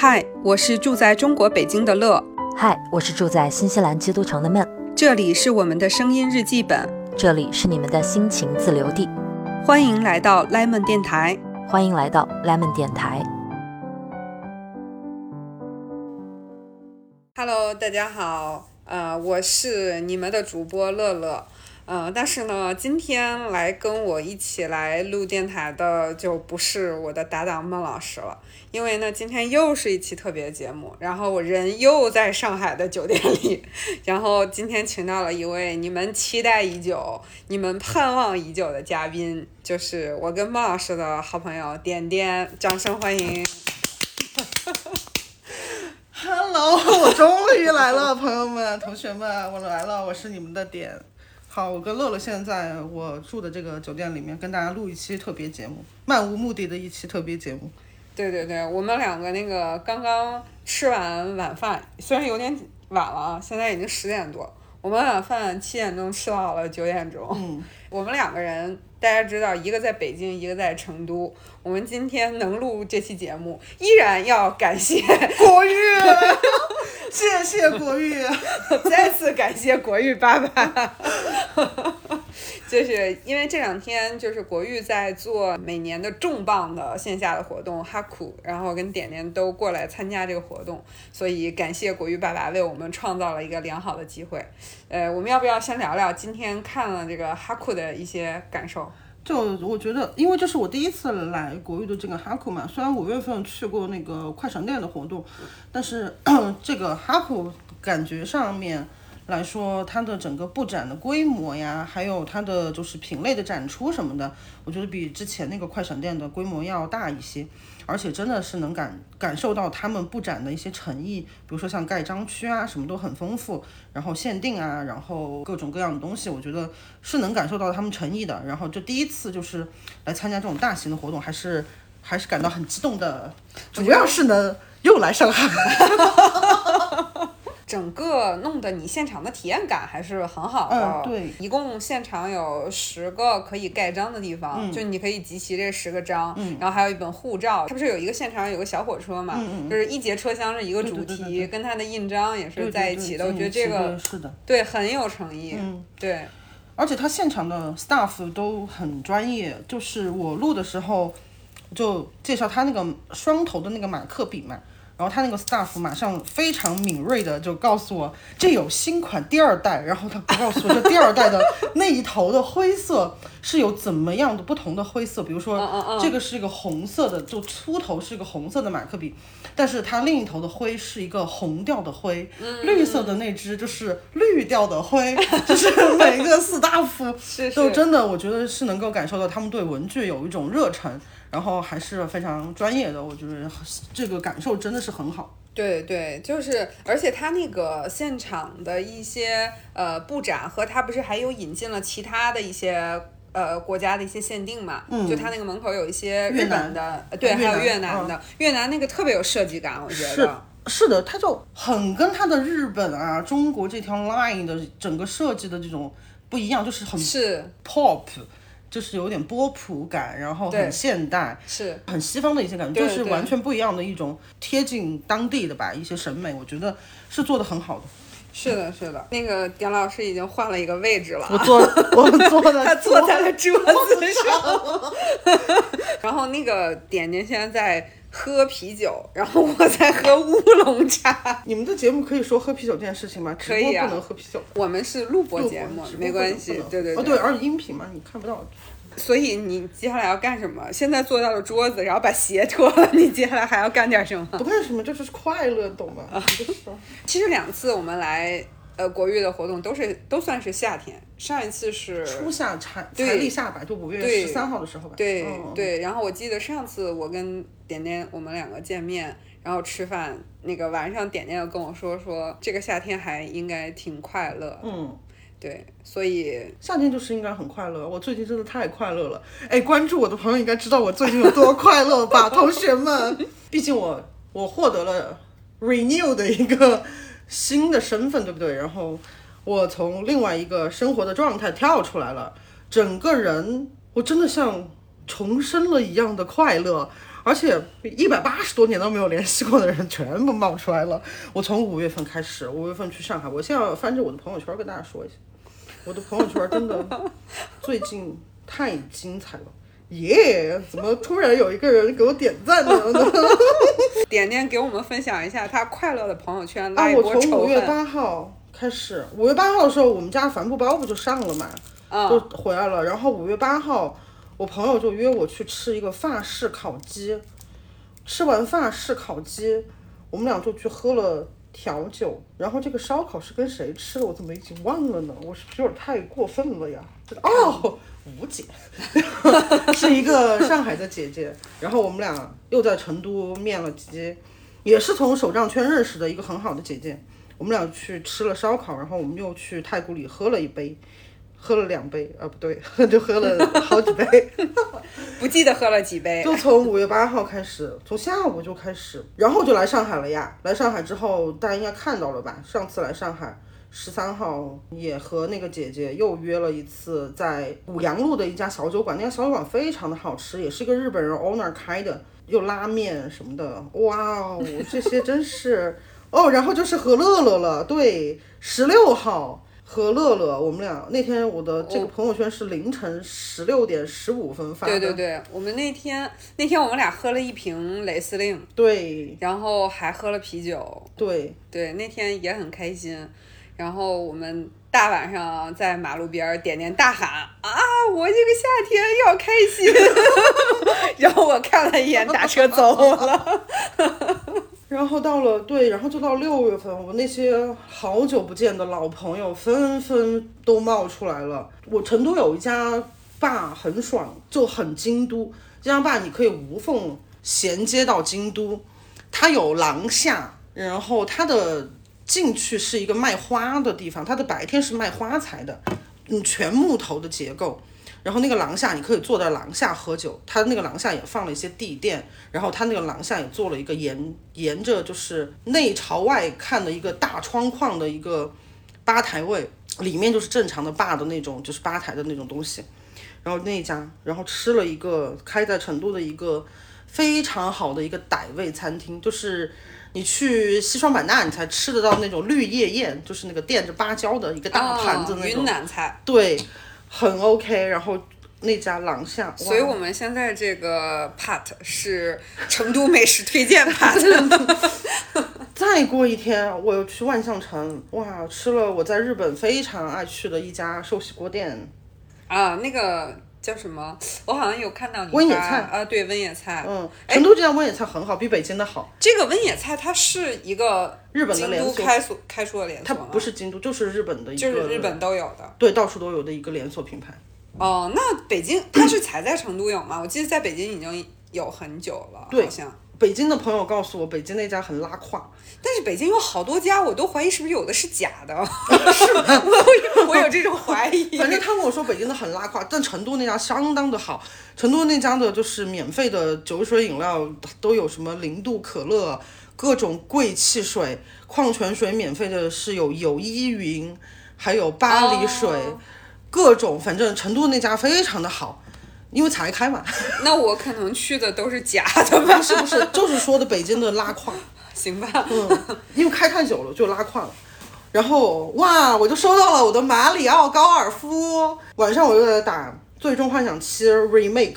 [0.00, 2.22] 嗨，我是住在中国北京的乐，
[2.56, 4.64] 嗨，我是住在新西兰基督城的闷，
[4.94, 9.08] 这里是我们的声音日记本，这里是你们的心情自留地，
[9.66, 11.36] 欢迎来到 Lemon 电台，
[11.68, 13.20] 欢迎来到 Lemon 电台。
[17.34, 21.44] Hello，大家好，呃，我是你们的主播乐乐，
[21.88, 28.38] 呃，但是呢，今天来跟我一起来录电台的就不是我的搭档孟老师了，
[28.70, 33.64] 因为呢，今天又是一期特别节目，然后我人又在上海的酒店里，
[34.04, 43.46] 然后今天请到了一位你们期待已久、你们盼望已久的嘉宾，就是我跟孟老师的好朋友点点，掌声欢迎。
[46.12, 50.92] Hello，我终于来了，朋友们、同学们，我来了，我是你们的点。
[51.58, 57.68] 好，我跟乐乐现在在我住的这个酒店里面跟大家录一期特别节目，漫无目的的一期特别节目。
[58.14, 62.56] 对对对，我们两个那个刚刚吃完晚饭，虽然有点
[62.90, 64.48] 晚了啊，现在已经十点多。
[64.80, 67.28] 我们晚饭七点钟吃到了九点钟。
[67.34, 71.34] 嗯，我们两个人，大家知道，一个在北京，一个在成都。
[71.62, 75.00] 我们今天能录这期节目，依然要感谢
[75.38, 75.74] 国玉，
[77.10, 78.14] 谢谢国玉。
[78.90, 80.96] 再次感谢国玉爸爸，
[82.68, 94.44] 就是因为这两天就是国誉在做每年的重磅的线下的活动哈库，然后跟点点都过来参加这个活动，所以感谢国誉爸爸为我们创造了一个良好的机会。
[94.88, 98.92] 呃，我们要不要先聊聊今天看了这个哈库的一些感受？
[99.24, 105.22] 就我觉得，因为这是我第一次来国誉的这个哈库嘛，虽然五月份去过那个快闪店的活动，
[105.70, 106.14] 但是
[106.62, 108.86] 这个哈库感觉上面
[109.28, 114.34] 来说，它的整个布展的规模呀，还有它的就是品类的展出什么的，
[114.64, 117.46] 我觉得比之前那个快闪店的规模要大一些，
[117.84, 123.62] 而且真的是能感感受到他们布展的一些诚意，比如说像盖章区啊，什么都很丰富，
[123.92, 126.70] 然后限定啊，然后各种各样的东西，我觉得
[127.02, 128.42] 是能感受到他们诚意的。
[128.46, 129.68] 然后就第一次就是
[130.06, 131.62] 来参加这种大型的活动，还是
[132.00, 133.30] 还是感到很激动的，
[133.74, 135.46] 主要是呢又来上海。
[137.68, 140.76] 整个弄得你现场的体验感还是很好的。
[140.76, 147.66] 嗯对一共现场有十个可以盖章的地方，嗯就你可以集齐这十个章，然后还有一本护照。
[147.68, 153.26] 它不是有一个现场有个小火车嘛，就是一节车厢是一个主题，跟它的印章也是在一起的。
[153.26, 155.54] 我觉得这个是的，对很有诚意。
[155.58, 156.26] 嗯对，
[156.74, 161.12] 而且他现场的 staff 都很专业，就是我录的时候
[161.74, 164.58] 就介绍他那个双头的那个马克笔嘛。
[164.98, 171.40] 然后他那个 staff 马上非常敏锐的就告诉我，这有新款第二代，然后他不告诉我这第二代的
[171.74, 175.56] 那一头的灰色是有怎么样的不同的灰色，比如说
[176.02, 179.14] 这个是一个红色的，就粗头是一个红色的马克笔，
[179.54, 182.28] 但是它另一头的灰是一个红调的灰，
[182.64, 185.16] 绿色的那只就是绿调的灰，
[185.46, 193.50] 就是每个 staff 是就真的，我觉得是能够感受到他们对文具有一种热忱，然后还是非常专业的，我觉得
[193.92, 195.36] 这个感受真的是很好。
[195.54, 203.00] 对对，就是，而且他那个现场的一些呃布展和他不是还有引进了其他的一些
[203.32, 204.84] 呃国家的一些限定嘛？
[204.88, 210.44] 嗯，就他那个门口有一些日越南本的，呃对，还有越南的，越南那个特别有设计感，我觉是得。
[210.66, 215.90] 是的，它就很跟它的日本啊、中国这条 line 的整个设计的这种
[216.28, 218.02] 不一样，就是很是 pop，
[218.70, 221.38] 就是有点波普感，然后很现代。
[221.46, 226.76] 是，很西方的一些感觉，就是完全不一样的一种贴近当地的吧，一些审美，我觉得
[227.08, 227.84] 是做的很好的。
[228.30, 229.04] 是的，是的。
[229.10, 231.58] 那个点老师已经换了一个位置了啊， 我坐，
[231.96, 234.92] 我坐的，他坐在了桌子上。
[236.00, 241.40] 然后那个点点现在在喝啤酒，然后我在喝乌龙茶。
[241.44, 243.36] 你们的节目可以说喝啤酒这件事情吗？
[243.38, 244.42] 可以啊不能喝啤酒。
[244.56, 246.82] 我们是录播节目，没关系对。
[246.82, 248.44] 对对哦对，而且音频嘛，你看不到。
[248.96, 250.66] 所以你接下来要干什么？
[250.72, 254.26] 现在坐到了桌子，然后把鞋脱了，你接下来还要干点什么？
[254.32, 256.02] 不干什么，这就是快乐，懂吗？
[256.12, 256.20] 啊
[257.06, 258.44] 其实两次我们来
[258.78, 264.94] 呃国乐的活动都是都算是夏天，上一次是初夏才对才立夏吧，就五月对十三号的时候吧。
[264.96, 274.96] 对、嗯，对，然后我记得上次我跟点点我们两个见面，然后吃饭，那个晚上点点又跟我说说这个夏天还应该挺快乐，嗯，
[275.40, 277.88] 对，所以夏天就是应该很快乐。
[277.88, 279.20] 我最近真的太快乐了。
[279.48, 283.18] 哎，关注我的朋友应该知道我最近有多快乐吧，同学们。
[283.50, 284.00] 毕竟我
[284.32, 285.18] 我获得了
[285.60, 286.82] renew 的一个
[287.28, 288.54] 新的身份，对不对？
[288.54, 288.98] 然后
[289.44, 292.34] 我从另外一个生活的状态跳出来了，
[292.68, 294.68] 整个人我真的像
[295.06, 296.90] 重生了一样的快乐。
[297.24, 301.02] 而且一百八十多年都没有联系过的人全部冒出来了。
[301.34, 305.14] 我从五月份开始，五月份去上海，我现在要翻着我的朋友圈跟大家说一下，
[305.84, 306.82] 我的朋友圈真的
[307.60, 309.44] 最近太精彩了，
[309.90, 310.60] 耶！
[310.70, 312.72] 怎么突然有一个人给我点赞呢？
[314.08, 317.30] 点点给我们分享一下他快乐的朋友圈，啊，拉一我波仇恨。
[317.30, 321.48] 从五月八号开始，五月八号的时候，我们家帆布包不就上了嘛，
[321.90, 322.84] 就嗯，回来了。
[322.84, 323.98] 然后五月八号，
[324.36, 327.18] 我朋友就约我去吃一个法式烤鸡。
[328.04, 329.62] 吃完法式烤鸡，
[330.10, 332.18] 我们俩就去喝了调酒。
[332.38, 335.14] 然后这个烧烤是跟谁吃的，我怎么已经忘了呢？
[335.22, 336.80] 我是不是有点太过分了呀？
[337.22, 337.78] 哦，
[338.20, 338.44] 吴姐，
[339.74, 341.34] 是一个上海的姐姐。
[341.60, 344.16] 然后我们俩又在成都面了几，
[344.62, 347.02] 也是从手账圈认识的一个很好的姐姐。
[347.36, 350.76] 我们俩去吃了烧烤，然后我们又去太古里喝了一杯，
[351.36, 352.60] 喝了两杯啊，不对，
[352.90, 354.32] 就喝了好几杯。
[355.20, 356.22] 不记得喝了几杯。
[356.24, 360.36] 就从五月八号开始，从下午就开始，然后就来上海了呀。
[360.42, 362.42] 来上海之后，大家应该看到了吧？
[362.44, 363.38] 上次来上海，
[363.70, 375.78] 十三号也和那个姐姐又约了一次，在五羊路的一家小酒馆，那家小酒馆非常的好吃，也是一个日本人 owner 开的，有拉面什么的，哇哦，这些真是
[376.10, 376.30] 哦。
[376.32, 379.44] 然后就是和乐乐了，对，十六号。
[379.70, 393.06] 和乐乐，我们俩那天我的这个朋友圈是凌晨十六点十五分发的，对对对，我们那天那天我们俩喝了一瓶雷司令，对然后还喝了啤酒，对对，那天也很开心。
[393.58, 397.08] 然后我们大晚上在马路边点点大喊
[397.40, 397.50] 啊，
[397.92, 399.74] 我这个夏天要开心。
[400.96, 403.42] 然后我看了一眼，打车走了。
[404.68, 407.34] 然后到了对，然后就到六月份，我那些
[407.66, 411.48] 好久不见的老朋友纷纷都冒出来了。
[411.66, 412.80] 我成都有一家
[413.18, 415.32] 坝很爽，就很京都。
[415.60, 418.60] 这家坝你可以无缝衔接到京都，
[419.10, 421.68] 它有廊下，然后它的
[422.08, 425.62] 进去是一个卖花的地方，它的白天是卖花材的，
[426.08, 427.60] 嗯，全木头的结构。
[428.02, 432.02] 然后那个廊下，你可以坐在廊下喝酒，它那个廊下也放了一些地垫，
[432.32, 438.32] 然后它那个廊下也做了一个沿沿着就是内朝外看的一个大窗框的一个
[438.84, 439.50] 吧台位，
[439.80, 442.64] 里面就是正常的坝的那种，就是吧台的那种东西。
[443.22, 446.46] 然后那一家，然后吃了一个开在成都的一个
[446.86, 449.52] 非常好的一个傣味餐厅，就是
[449.92, 455.40] 你去西双版纳你才吃得到那种绿叶宴，就是那个垫着芭蕉的一个大盘子哦那种。
[455.40, 456.00] 云南菜。
[456.04, 456.38] 对，
[456.88, 457.66] 很 OK。
[457.66, 457.98] 然后
[458.40, 463.98] 那家廊巷，所以我们现在这个 part 是成都美食推荐 part。
[465.54, 471.68] 再过一天我又去万象城，哇，吃了我在日本非常爱去的一家寿喜锅店。
[472.28, 473.96] 啊，那个叫什么？
[474.26, 476.64] 我好像有看到你发温野菜啊，对，温野菜。
[476.68, 478.92] 嗯，成都这家温野菜很好，比北京的好。
[478.98, 483.04] 这个温野菜它是一个日本的京连锁都开所开出的连锁它？
[483.04, 485.54] 不是京都，就是日本的一个，就是日本都有的。
[485.58, 487.14] 对，到处都有的一个连锁品牌。
[487.58, 490.00] 哦，那北京它是 才在成都有吗？
[490.00, 492.72] 我记得在北京已经有很久了，好像。
[492.98, 495.30] 北京的朋友告诉我，北京那家很拉胯，
[495.62, 498.34] 但是北京有好多家，我都怀疑是不是有的是假的，
[498.92, 499.22] 是吗？
[499.46, 501.16] 我有我有这种怀疑。
[501.16, 504.20] 反正他跟我说北京的很拉胯，但成都那家相当的好。
[504.56, 507.28] 成都那家的就是免费的酒水饮料
[507.60, 509.20] 都有什么零度可乐、
[509.54, 513.96] 各种贵汽水、矿泉水，免费的是有友谊云，
[514.36, 515.78] 还有巴黎水，哦
[516.30, 518.62] 各种反正成都那家非常的好，
[519.10, 519.82] 因为才开嘛，
[520.22, 522.40] 那我可能去的都是假的吧？
[522.42, 522.86] 是不是？
[522.92, 524.32] 就是说的北京的拉胯。
[524.74, 525.26] 行吧。
[525.30, 527.30] 嗯，因为开太久了就拉胯了。
[527.90, 531.56] 然后哇，我就收到了我的马里奥高尔夫。
[531.76, 532.68] 晚上我又在打
[533.00, 534.52] 《最终幻想七 Remake》。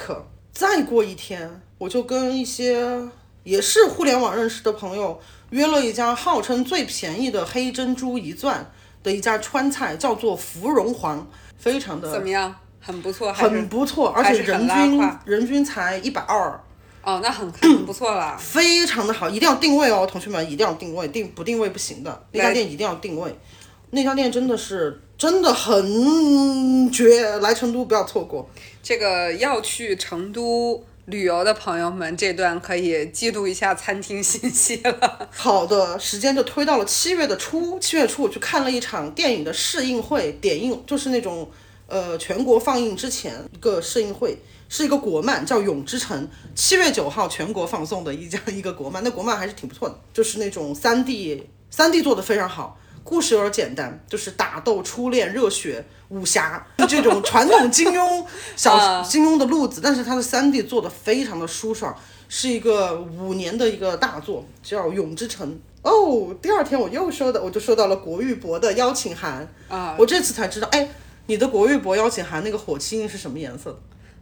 [0.51, 3.09] 再过一天，我就跟一些
[3.43, 5.19] 也是互联网认识的朋友
[5.51, 8.69] 约了一家号称最便宜的黑珍珠一钻
[9.01, 11.25] 的一家川菜，叫做芙蓉皇，
[11.57, 12.53] 非常的怎么样？
[12.81, 16.59] 很不错，很不错，而且人均人均才一百二。
[17.03, 18.37] 哦，那很很不错了。
[18.37, 22.23] 非常的好，一定要定位哦，同学们一定要定位，定不定位不行的。
[22.31, 23.35] 那家店一定要定位，
[23.89, 28.47] 那家店真的是真的很绝，来成都不要错过。
[28.83, 35.27] 这个要去成都旅游的朋友们，这段可以记录一下餐厅信息了。
[35.31, 41.49] 好的，时间就推到了七月的初，七月初我去看了一场电影的试映会，点映就是那种
[41.91, 44.37] 呃全国放映之前一个试映会，
[44.69, 46.23] 是一个国漫叫《永之城》，
[46.55, 52.77] 七月九号全国放送的一家一个国漫，那国漫还是挺不错的，就是那种三 D 三 D 做的非常好。
[53.03, 58.23] 故事有点简单，就是打斗、初恋、热血、武侠，就这种传统金庸
[58.55, 61.93] 小、 啊金庸的路子，但是它的三 D 做的非常的舒爽，
[62.29, 65.49] 是一个五年的一个大作，叫《永之城》。
[65.81, 70.87] 哦，第二天我又收到，我就收到了国玉博的邀请函啊，我这次才知道，哎，
[71.31, 73.79] 你的国玉博邀请函那个火漆印是什么颜色？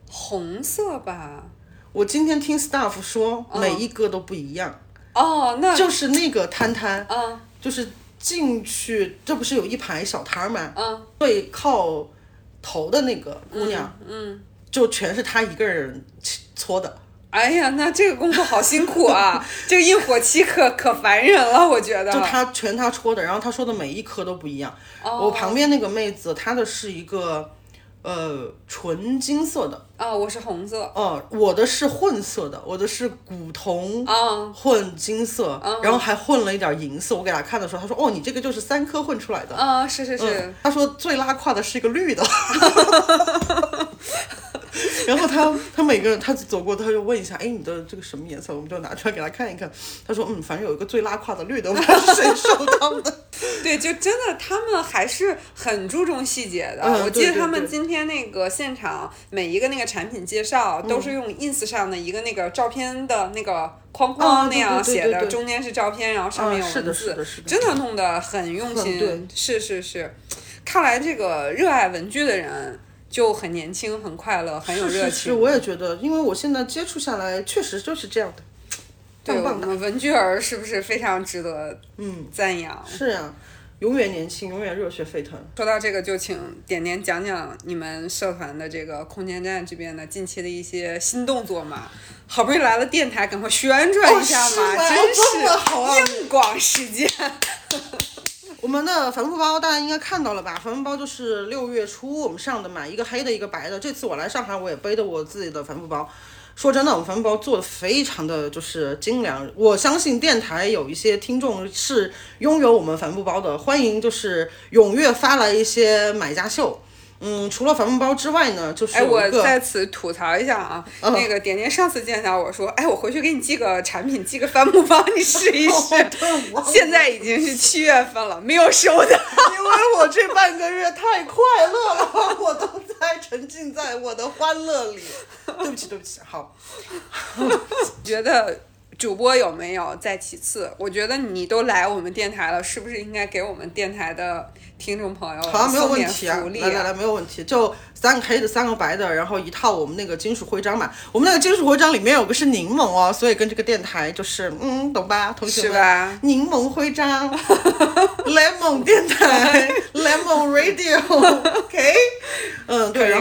[0.07, 1.43] 红色吧？
[1.91, 4.79] 我今天听 staff 说，每一个都不一样，
[5.15, 7.89] 哦，那就是那个摊摊，嗯就是
[8.19, 10.71] 进去，这不是有一排小摊儿吗？
[10.75, 12.07] 嗯，最靠
[12.61, 14.39] 头的那个姑娘，嗯，
[14.69, 16.05] 就全是她一个人
[16.55, 16.95] 搓的。
[17.31, 19.45] 哎呀，那这个工作好辛苦啊！
[19.67, 22.11] 这个印火漆可可烦人了，我觉得。
[22.11, 24.73] 就他全他戳的，然后他说的每一颗都不一样。
[25.03, 27.51] 哦我旁边那个妹子，她的是一个
[28.01, 30.91] 呃纯金色的，啊，我是红色。
[30.95, 37.15] 哦、我的是混色的，我的是古铜啊混金色，然后还混了一点银色。
[37.15, 39.55] 我给他看的时候，他说：“哦，你这个就是三颗混出来的。
[39.55, 42.23] 啊，是是是，嗯，他说最拉胯的是一个绿的，
[45.07, 48.53] 然后他他每个人他走过他就问一下，哎，你的这个什么颜色？
[48.53, 49.69] 我们就拿出来给他看一看。
[50.07, 53.19] 他说，嗯，反正有一个最拉胯的绿的，我不知道是谁收到的。
[53.63, 56.81] 对，就真的他们还是很注重细节的。
[56.83, 69.27] 嗯我记得他们今天那个现场每一个那个产品介绍都是用 ins 上的一个那个照片的那个框啊框那样写的，中间是照片，然后上面有文字真的弄得很用心。
[69.33, 70.13] 是是是，
[70.65, 72.77] 看来这个热爱文具的人
[73.09, 75.11] 就很年轻、很快乐、很有热情。
[75.11, 78.43] 是是是，我也觉得，因为我现在接触下来，确实就是这样的。
[79.23, 82.83] 对我棒棒的们文具儿是不是非常值得嗯，赞扬？
[82.87, 83.33] 是呀、
[83.79, 85.37] 永远年轻，永远热血沸腾。
[85.57, 91.89] 说到这个，就请点点讲讲你们社团的这个空间站这边的近期的一些新动作嘛。
[92.27, 97.09] 好不容易来了电台，赶快宣传一下嘛，真这么好啊硬广时间。
[98.61, 100.59] 我们的帆布包大家应该看到了吧？
[100.61, 103.79] 帆布包就是六月初我们上的嘛，一个黑的，一个白的。
[103.79, 106.09] 这次我来上海，我也背的我自己的帆布包。
[106.57, 109.49] 说真的，我们帆布包做的非常的就是精良。
[109.55, 116.81] 我相信电台有一些听众是拥有我们帆布包的，欢迎就是踊跃发来一些买家秀。
[117.21, 125.95] 嗯，除了帆布包之外呢，就是哎，我在此吐槽一下啊，那个点点上次见到我说，哎，我回去给你寄个产品，寄个帆布包，你试一试。
[126.53, 129.03] 我现在已经是七月份了，没有收到。
[129.05, 131.35] 因为我这半个月太快
[131.67, 132.67] 乐了，我都
[132.99, 135.01] 在沉浸在我的欢乐里。
[135.45, 136.55] 对不起，对不起，好，
[138.03, 138.57] 觉得
[138.99, 150.91] 主播有没有在其次，我觉得你都来我们电台了，是不是应该给我们电台的听众朋友好，没有问题啊来来来，没有问题，就三个黑的，三个白的，然后一套我们那个金属徽章嘛。
[151.13, 155.71] 我们那个金属徽章里面有个是柠檬哦，所以跟这个电台就是，嗯，懂吧，同学们？
[155.71, 156.19] 是吧？
[156.23, 157.33] 柠檬徽章，
[158.27, 160.75] Lemon 电台， Lemon 以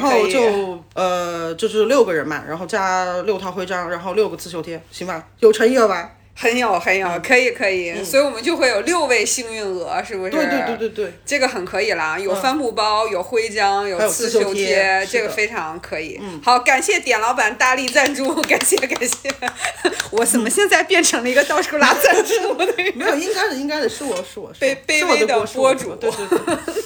[0.01, 5.27] 然后就呃就是六个人嘛，然后加六套徽章，然后六个刺绣贴，行吧？
[5.41, 6.13] 有诚意了吧？
[6.41, 10.31] 很有很有，可以可以，所以我们就会有六位幸运鹅，是不是？
[10.31, 11.13] 嗯对对对对对。
[11.27, 16.17] 这个很可以啦，有帆布包，有徽章，有刺刺绣贴这个非常可以。
[16.23, 19.29] 嗯好，感谢点老板大力赞助，感 谢感谢。
[20.13, 22.93] 我怎么现在变成了一个到处拉赞助的人？
[22.97, 26.83] 没有，应该的，应该的，是我是我是卑我是我卑微的锅是我播主对对对。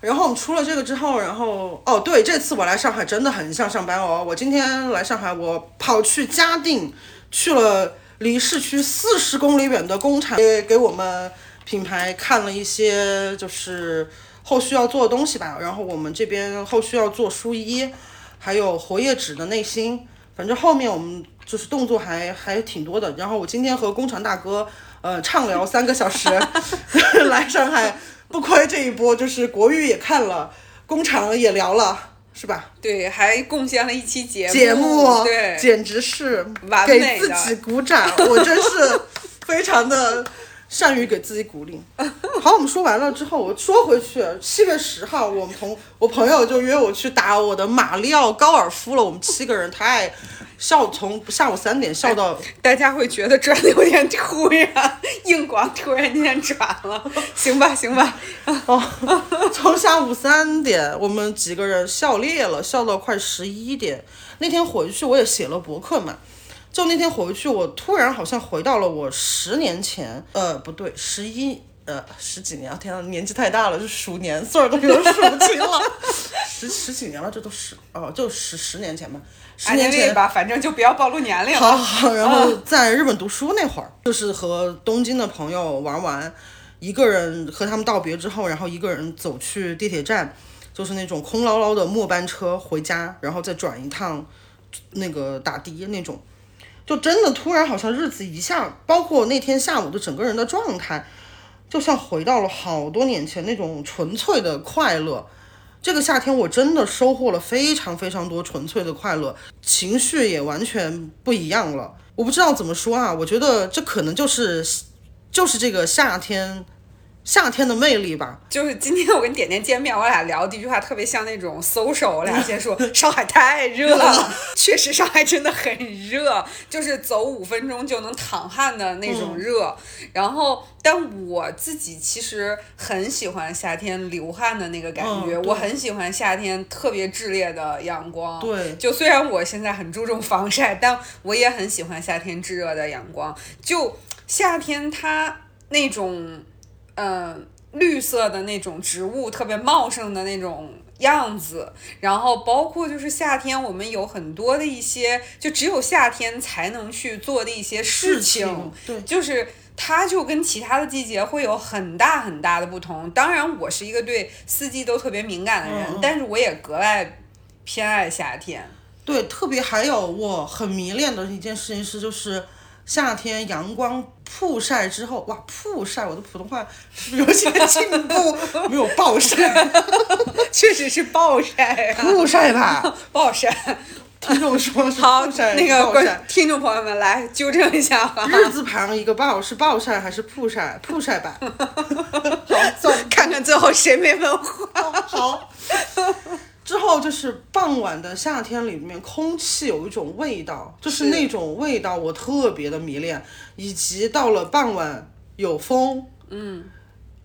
[0.00, 4.24] 然后我们出了这个之后，然后哦，对，这次我来上海真的很像上班哦。
[4.26, 6.92] 我今天来上海，我跑去嘉定，
[7.30, 11.30] 去了离市区四十公里远的工厂，给给我们
[11.66, 14.08] 品牌看了一些就是
[14.42, 15.58] 后续要做的东西吧。
[15.60, 17.92] 然后我们这边后续要做书衣，
[18.38, 23.12] 还有活页纸的内芯，反正后面我们就是动作还还挺多的。
[23.18, 24.66] 然后我今天和工厂大哥
[25.02, 26.30] 呃畅聊三个小时，
[27.28, 27.98] 来上海
[28.30, 30.50] 不亏这一波，就是国誉也看了，
[30.86, 32.70] 工厂也聊了，是吧？
[32.80, 39.00] 对，还贡献了一期节目，节目对，简直是完美给自己鼓掌，我真是
[39.46, 40.24] 非常的
[40.70, 41.82] 善于给自己鼓励。
[42.40, 50.14] 好，我们说完了之后，我说回去，七月十号，我们同我朋友就约我去打我的马里奥高尔夫了，我们七个人太
[50.56, 52.38] 笑，从下午三点笑到。
[52.62, 58.16] 大家会觉得转的有点突然，硬广突然间转了，行吧，行吧，
[58.66, 58.80] 哦，
[59.52, 64.04] 从下午三点，我们几个人笑裂了，笑到快十一点。
[64.38, 66.16] 那天回去我也写了博客嘛，
[66.72, 71.62] 就那天回去，我突然好像回到了我十年前，呃，不对，十一。
[71.86, 75.82] 呃，十几年，天啊，年纪太大了，就数年岁儿都有点数不清了，
[76.46, 79.20] 十十几年了，这都十哦，就十十年前吧，
[79.56, 81.76] 十年前吧，反正就不要暴露年龄好了。
[81.76, 86.32] 好，然后在日本读书那会儿，就是和东京的朋友玩完，
[86.78, 90.32] 一个人和他们道别之后，然后一个人走去地铁站，
[90.72, 94.24] 就是那种空落落的末班车回家，然后再转一趟
[94.92, 96.22] 那个打的那种，
[96.90, 101.06] 就真的突然好像日子一下，包括那天下午的整个人的状态，
[101.68, 105.24] 就像回到了好多年前那种纯粹的快乐。
[105.80, 111.94] 这个夏天我真的收获了非常非常多纯粹的快乐，情绪也完全不一样了。
[112.16, 114.66] 我不知道怎么说啊，我觉得这可能就是
[115.30, 116.64] 就是这个夏天。
[117.22, 129.76] 夏天的魅力吧，就是今天我跟点点见面，我俩聊第一句话特别像那种 social，我俩先说 上海太热了， 确实上海真的很热，就是走五分钟就能淌汗的那种热。
[130.12, 138.40] 然后，但我自己其实很喜欢夏天流汗的那个感觉，我很喜欢夏天特别炽烈的阳光。
[138.40, 143.36] 对，就虽然我现在很注重防晒，但我也很喜欢夏天炙热的阳光。
[143.62, 143.96] 就
[144.26, 146.42] 夏天它那种。
[147.02, 163.10] 嗯，绿色的那种植物特别茂盛的那种样子，然后包括就是夏天，我们有很多的一些，就只有夏天才能去做的一些事情，对，就是它就跟其他的季节会有很大很大的不同。
[163.12, 167.18] 当然，我是一个对四季都特别敏感的人，但是我也格外
[167.64, 168.68] 偏爱夏天。
[169.06, 172.44] 对，特别还有我很迷恋的一件事情是，就是
[172.90, 174.04] 夏天阳光。
[174.38, 176.06] 曝晒之后，哇，曝晒！
[176.06, 178.36] 我的普通话是不是有些进步？
[178.68, 179.36] 没有暴晒，
[180.50, 183.48] 确实是暴晒，曝晒吧， 暴晒。
[184.20, 188.26] 听众说是好，那个听众朋友们来纠正一下哈。
[188.28, 190.78] 日字旁一个暴是暴晒还是曝晒？
[190.82, 191.36] 曝晒吧。
[191.40, 194.92] 好，走，看看最后谁没文化。
[195.06, 195.48] 好。
[196.70, 203.20] 之后就是傍晚的夏天里面，空气有一种味道，就是那种味道我特别的迷恋，
[203.56, 206.64] 以及到了傍晚有风，嗯，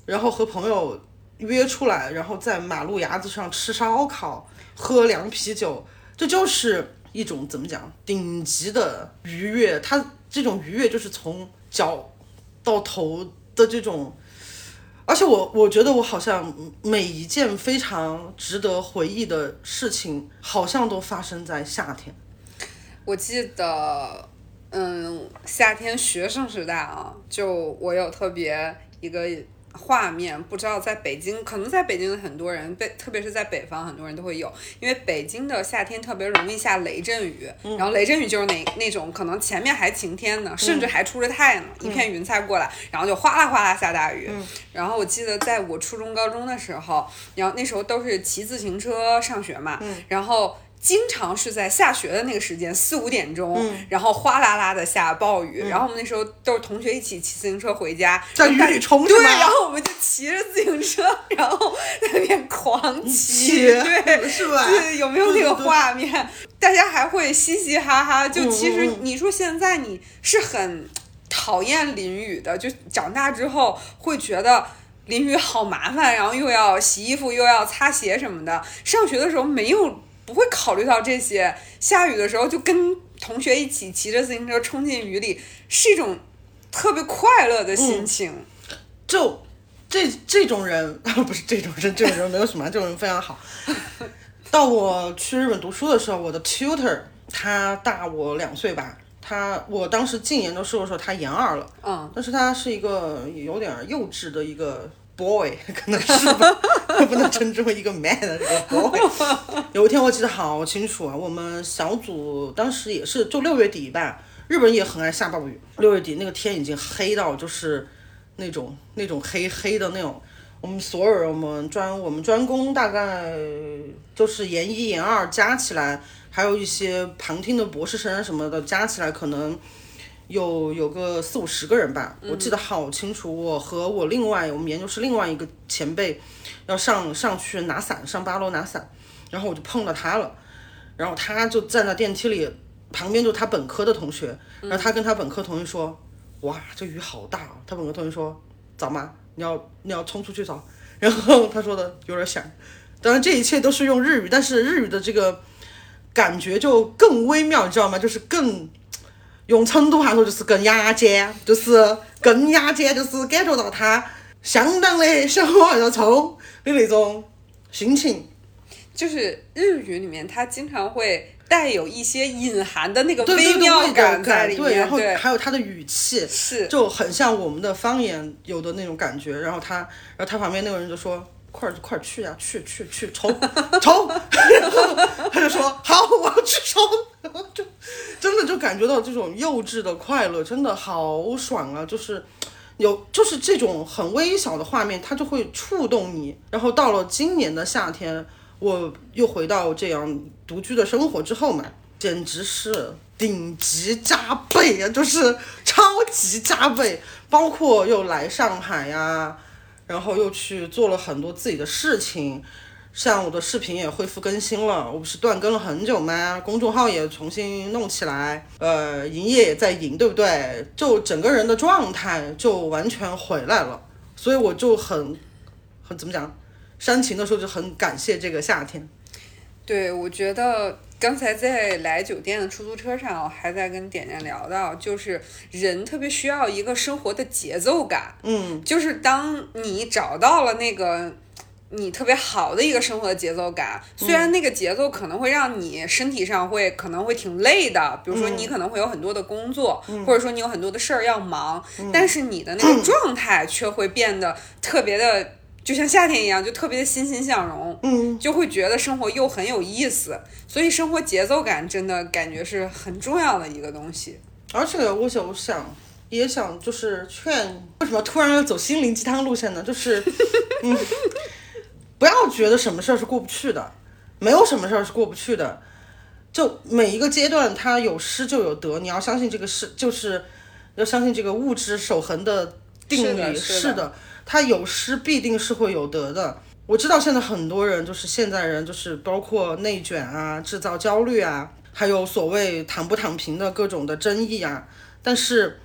[0.07, 0.99] 然后和朋友
[1.37, 5.85] 约出来，然后在马路牙子上吃烧烤、喝凉啤酒，
[6.17, 9.79] 这就是一种怎么讲顶级的愉悦。
[9.79, 12.11] 它这种愉悦就是从脚
[12.63, 13.23] 到头
[13.55, 14.12] 的这种。
[15.06, 22.15] 而且我我觉得我好像每一件非常值得回忆的事情，好像都发生在夏天。
[23.06, 24.30] 我记得，
[24.72, 29.22] 嗯，夏天学生时代啊，就我有特别一个。
[29.77, 44.29] 画面不知道在北京，可能在北京的很多人，北特别是在北方，很多人都会有，因为北京的夏天特别容易下雷阵雨，然后雷阵雨就是那那种可能前面还晴天呢，甚至还出着太阳呢，一片云彩过来，然后就哗啦哗啦下大雨。
[44.73, 50.57] 然后我记得在我初中高中的时候，然后那时候都是骑自行车上学嘛，然后。
[50.86, 64.63] 经常是在下学的那个时间，四五点钟，然后哗啦啦的下暴雨，然后我们那时候都是同学一起骑自行车回家，在雨里冲对，然后我们就骑着自行车，然后在那边狂骑，对，是吧？
[64.69, 66.30] 对，有没有那个画面？
[66.60, 68.30] 大家还会嘻嘻哈哈。
[68.30, 70.88] 就其实你说现在你是很
[71.28, 74.63] 讨厌淋雨的，就长大之后会觉得
[75.08, 78.63] 淋雨好麻烦，然后又要洗衣服，又要擦鞋什么的。
[78.84, 80.05] 上学的时候没有。
[80.25, 86.17] 不会考虑到这些，下雨的时候就跟同学一起骑着自行车冲进雨里，是一种
[86.71, 88.33] 特别快乐的心情。
[89.07, 89.41] 就
[89.88, 93.39] 这这种人 不是这种人，这种人没有什么，这种人非常好。
[94.49, 104.89] 到我去日本读书的时候，我的 tutor 他大我两岁吧，他我当时进研的时候他研二了，嗯，但是他是一个有点幼稚的一个。
[105.15, 106.60] Boy 可能是吧，
[107.08, 108.99] 不能称之为一个 man 的 这个 boy。
[109.73, 115.60] 有一天我记得好清楚啊，我们小组当时也是就六月底吧，日本也很爱下暴雨。
[115.78, 117.88] 六月底那个天已经黑到就是
[118.36, 120.21] 那种那种黑黑的那种，
[120.62, 123.34] 我们所有人我们专我们专攻大概
[124.13, 129.58] 就是研一研二加起来，还有一些旁听的博士生什么的加起来可能。
[130.27, 133.35] 有有个四五十个人吧，我记得好清楚。
[133.35, 136.19] 我和我另外我们研究室另外一个前辈
[136.65, 138.89] 要上上去拿伞，上八楼拿伞，
[139.29, 140.35] 然后我就碰到他了，
[140.97, 142.49] 然后他就站在电梯里，
[142.91, 145.95] 旁边就他本科的同学，然后他跟他本科同学说
[146.41, 148.41] ：“哇，这雨好大啊。”他本科同学说
[148.75, 149.13] ：“早吗？
[149.35, 150.63] 你要你要冲出去找。”
[150.97, 152.43] 然后他说的有点响，
[152.99, 155.39] 当然这一切都是用日语，但是日语的这个
[156.13, 157.99] 感觉就更微妙，你知道吗？
[157.99, 158.67] 就是更。
[159.47, 164.03] 用成都话说就是更牙尖，就是更牙尖，就是感觉到他
[164.41, 167.23] 相当的想往上冲的那种
[167.71, 168.27] 心情。
[168.93, 179.38] 就是日语里面，他经常会带有一些隐含的那个微妙感在里面对，然面，后对，还有他的语气，是就很像我们的方言有的那种感觉。
[179.38, 179.75] 然后他，
[180.15, 181.21] 然后他旁边那个人就说
[181.56, 183.34] ：“快儿快去呀、去去去冲
[183.82, 184.10] 冲。
[184.60, 184.94] ”然后
[185.32, 186.84] 他就说：“好，我要去冲。
[187.24, 187.63] ”然后就
[188.20, 191.86] 真的就感觉到这种幼稚的快乐，真的好爽啊！
[191.86, 192.22] 就是
[192.76, 196.38] 有就是这种很微小的画面，它就会触动你。
[196.52, 198.26] 然后到了今年的夏天，
[198.60, 201.63] 我又回到这样独居的生活之后嘛，
[201.98, 207.02] 简直是顶级加倍啊，就是超级加倍。
[207.28, 209.36] 包括又来上海呀、
[209.88, 212.43] 然后又去做了很多自己的事情。
[212.93, 216.39] 像我的视频也恢复更新了，我不是断更了很久吗？
[216.39, 220.65] 公众号也重新弄起来，呃，营业也在营，对不对？
[220.78, 225.13] 就整个人的状态就完全回来了，所以我就很
[225.84, 226.34] 很怎么讲，
[226.80, 228.88] 煽情的时候就很感谢这个夏天。
[229.65, 238.15] 对，我觉得刚才在来酒店的出租车上，我还在跟点点聊到，就是人特别需要一个生活的节奏感。
[238.24, 241.13] 嗯，就是当你找到了那个
[241.70, 251.63] 你特别好的一个生活的节奏感，虽然那个节奏可能会让你身体上会可能会挺累的，比如说你可能会有很多的工作，或者说你有很多的事儿要忙，
[251.94, 255.34] 但是你的那个 状态却会变得特别的。
[255.65, 264.19] 就像夏天一样，就特别的欣欣向荣，嗯，就会觉得生活又很有意思，所以生活节奏感真的感觉是很重要的一个东西。
[264.54, 265.75] 而且我想，我想
[266.10, 269.63] 也想就是劝，为什么突然要走心灵鸡汤路线呢？
[269.63, 270.04] 就是，
[270.62, 270.78] 嗯，
[271.97, 273.71] 不要觉得什么事儿是过不去的，
[274.19, 275.60] 没有什么事儿是过不去的。
[276.32, 280.23] 就每一个阶段，它有失就有得，你要相信这个是，就是
[280.75, 282.54] 要相信这个物质守恒的
[282.88, 283.38] 定是的理。
[283.38, 283.93] 是的
[284.26, 286.41] 它有失必定是会有得的。
[286.65, 294.67] 我知道现在很多人就是现在人，就是包括内卷啊、制造焦虑啊，还有所谓躺不躺平的各种的争议啊。
[295.04, 295.60] 但是，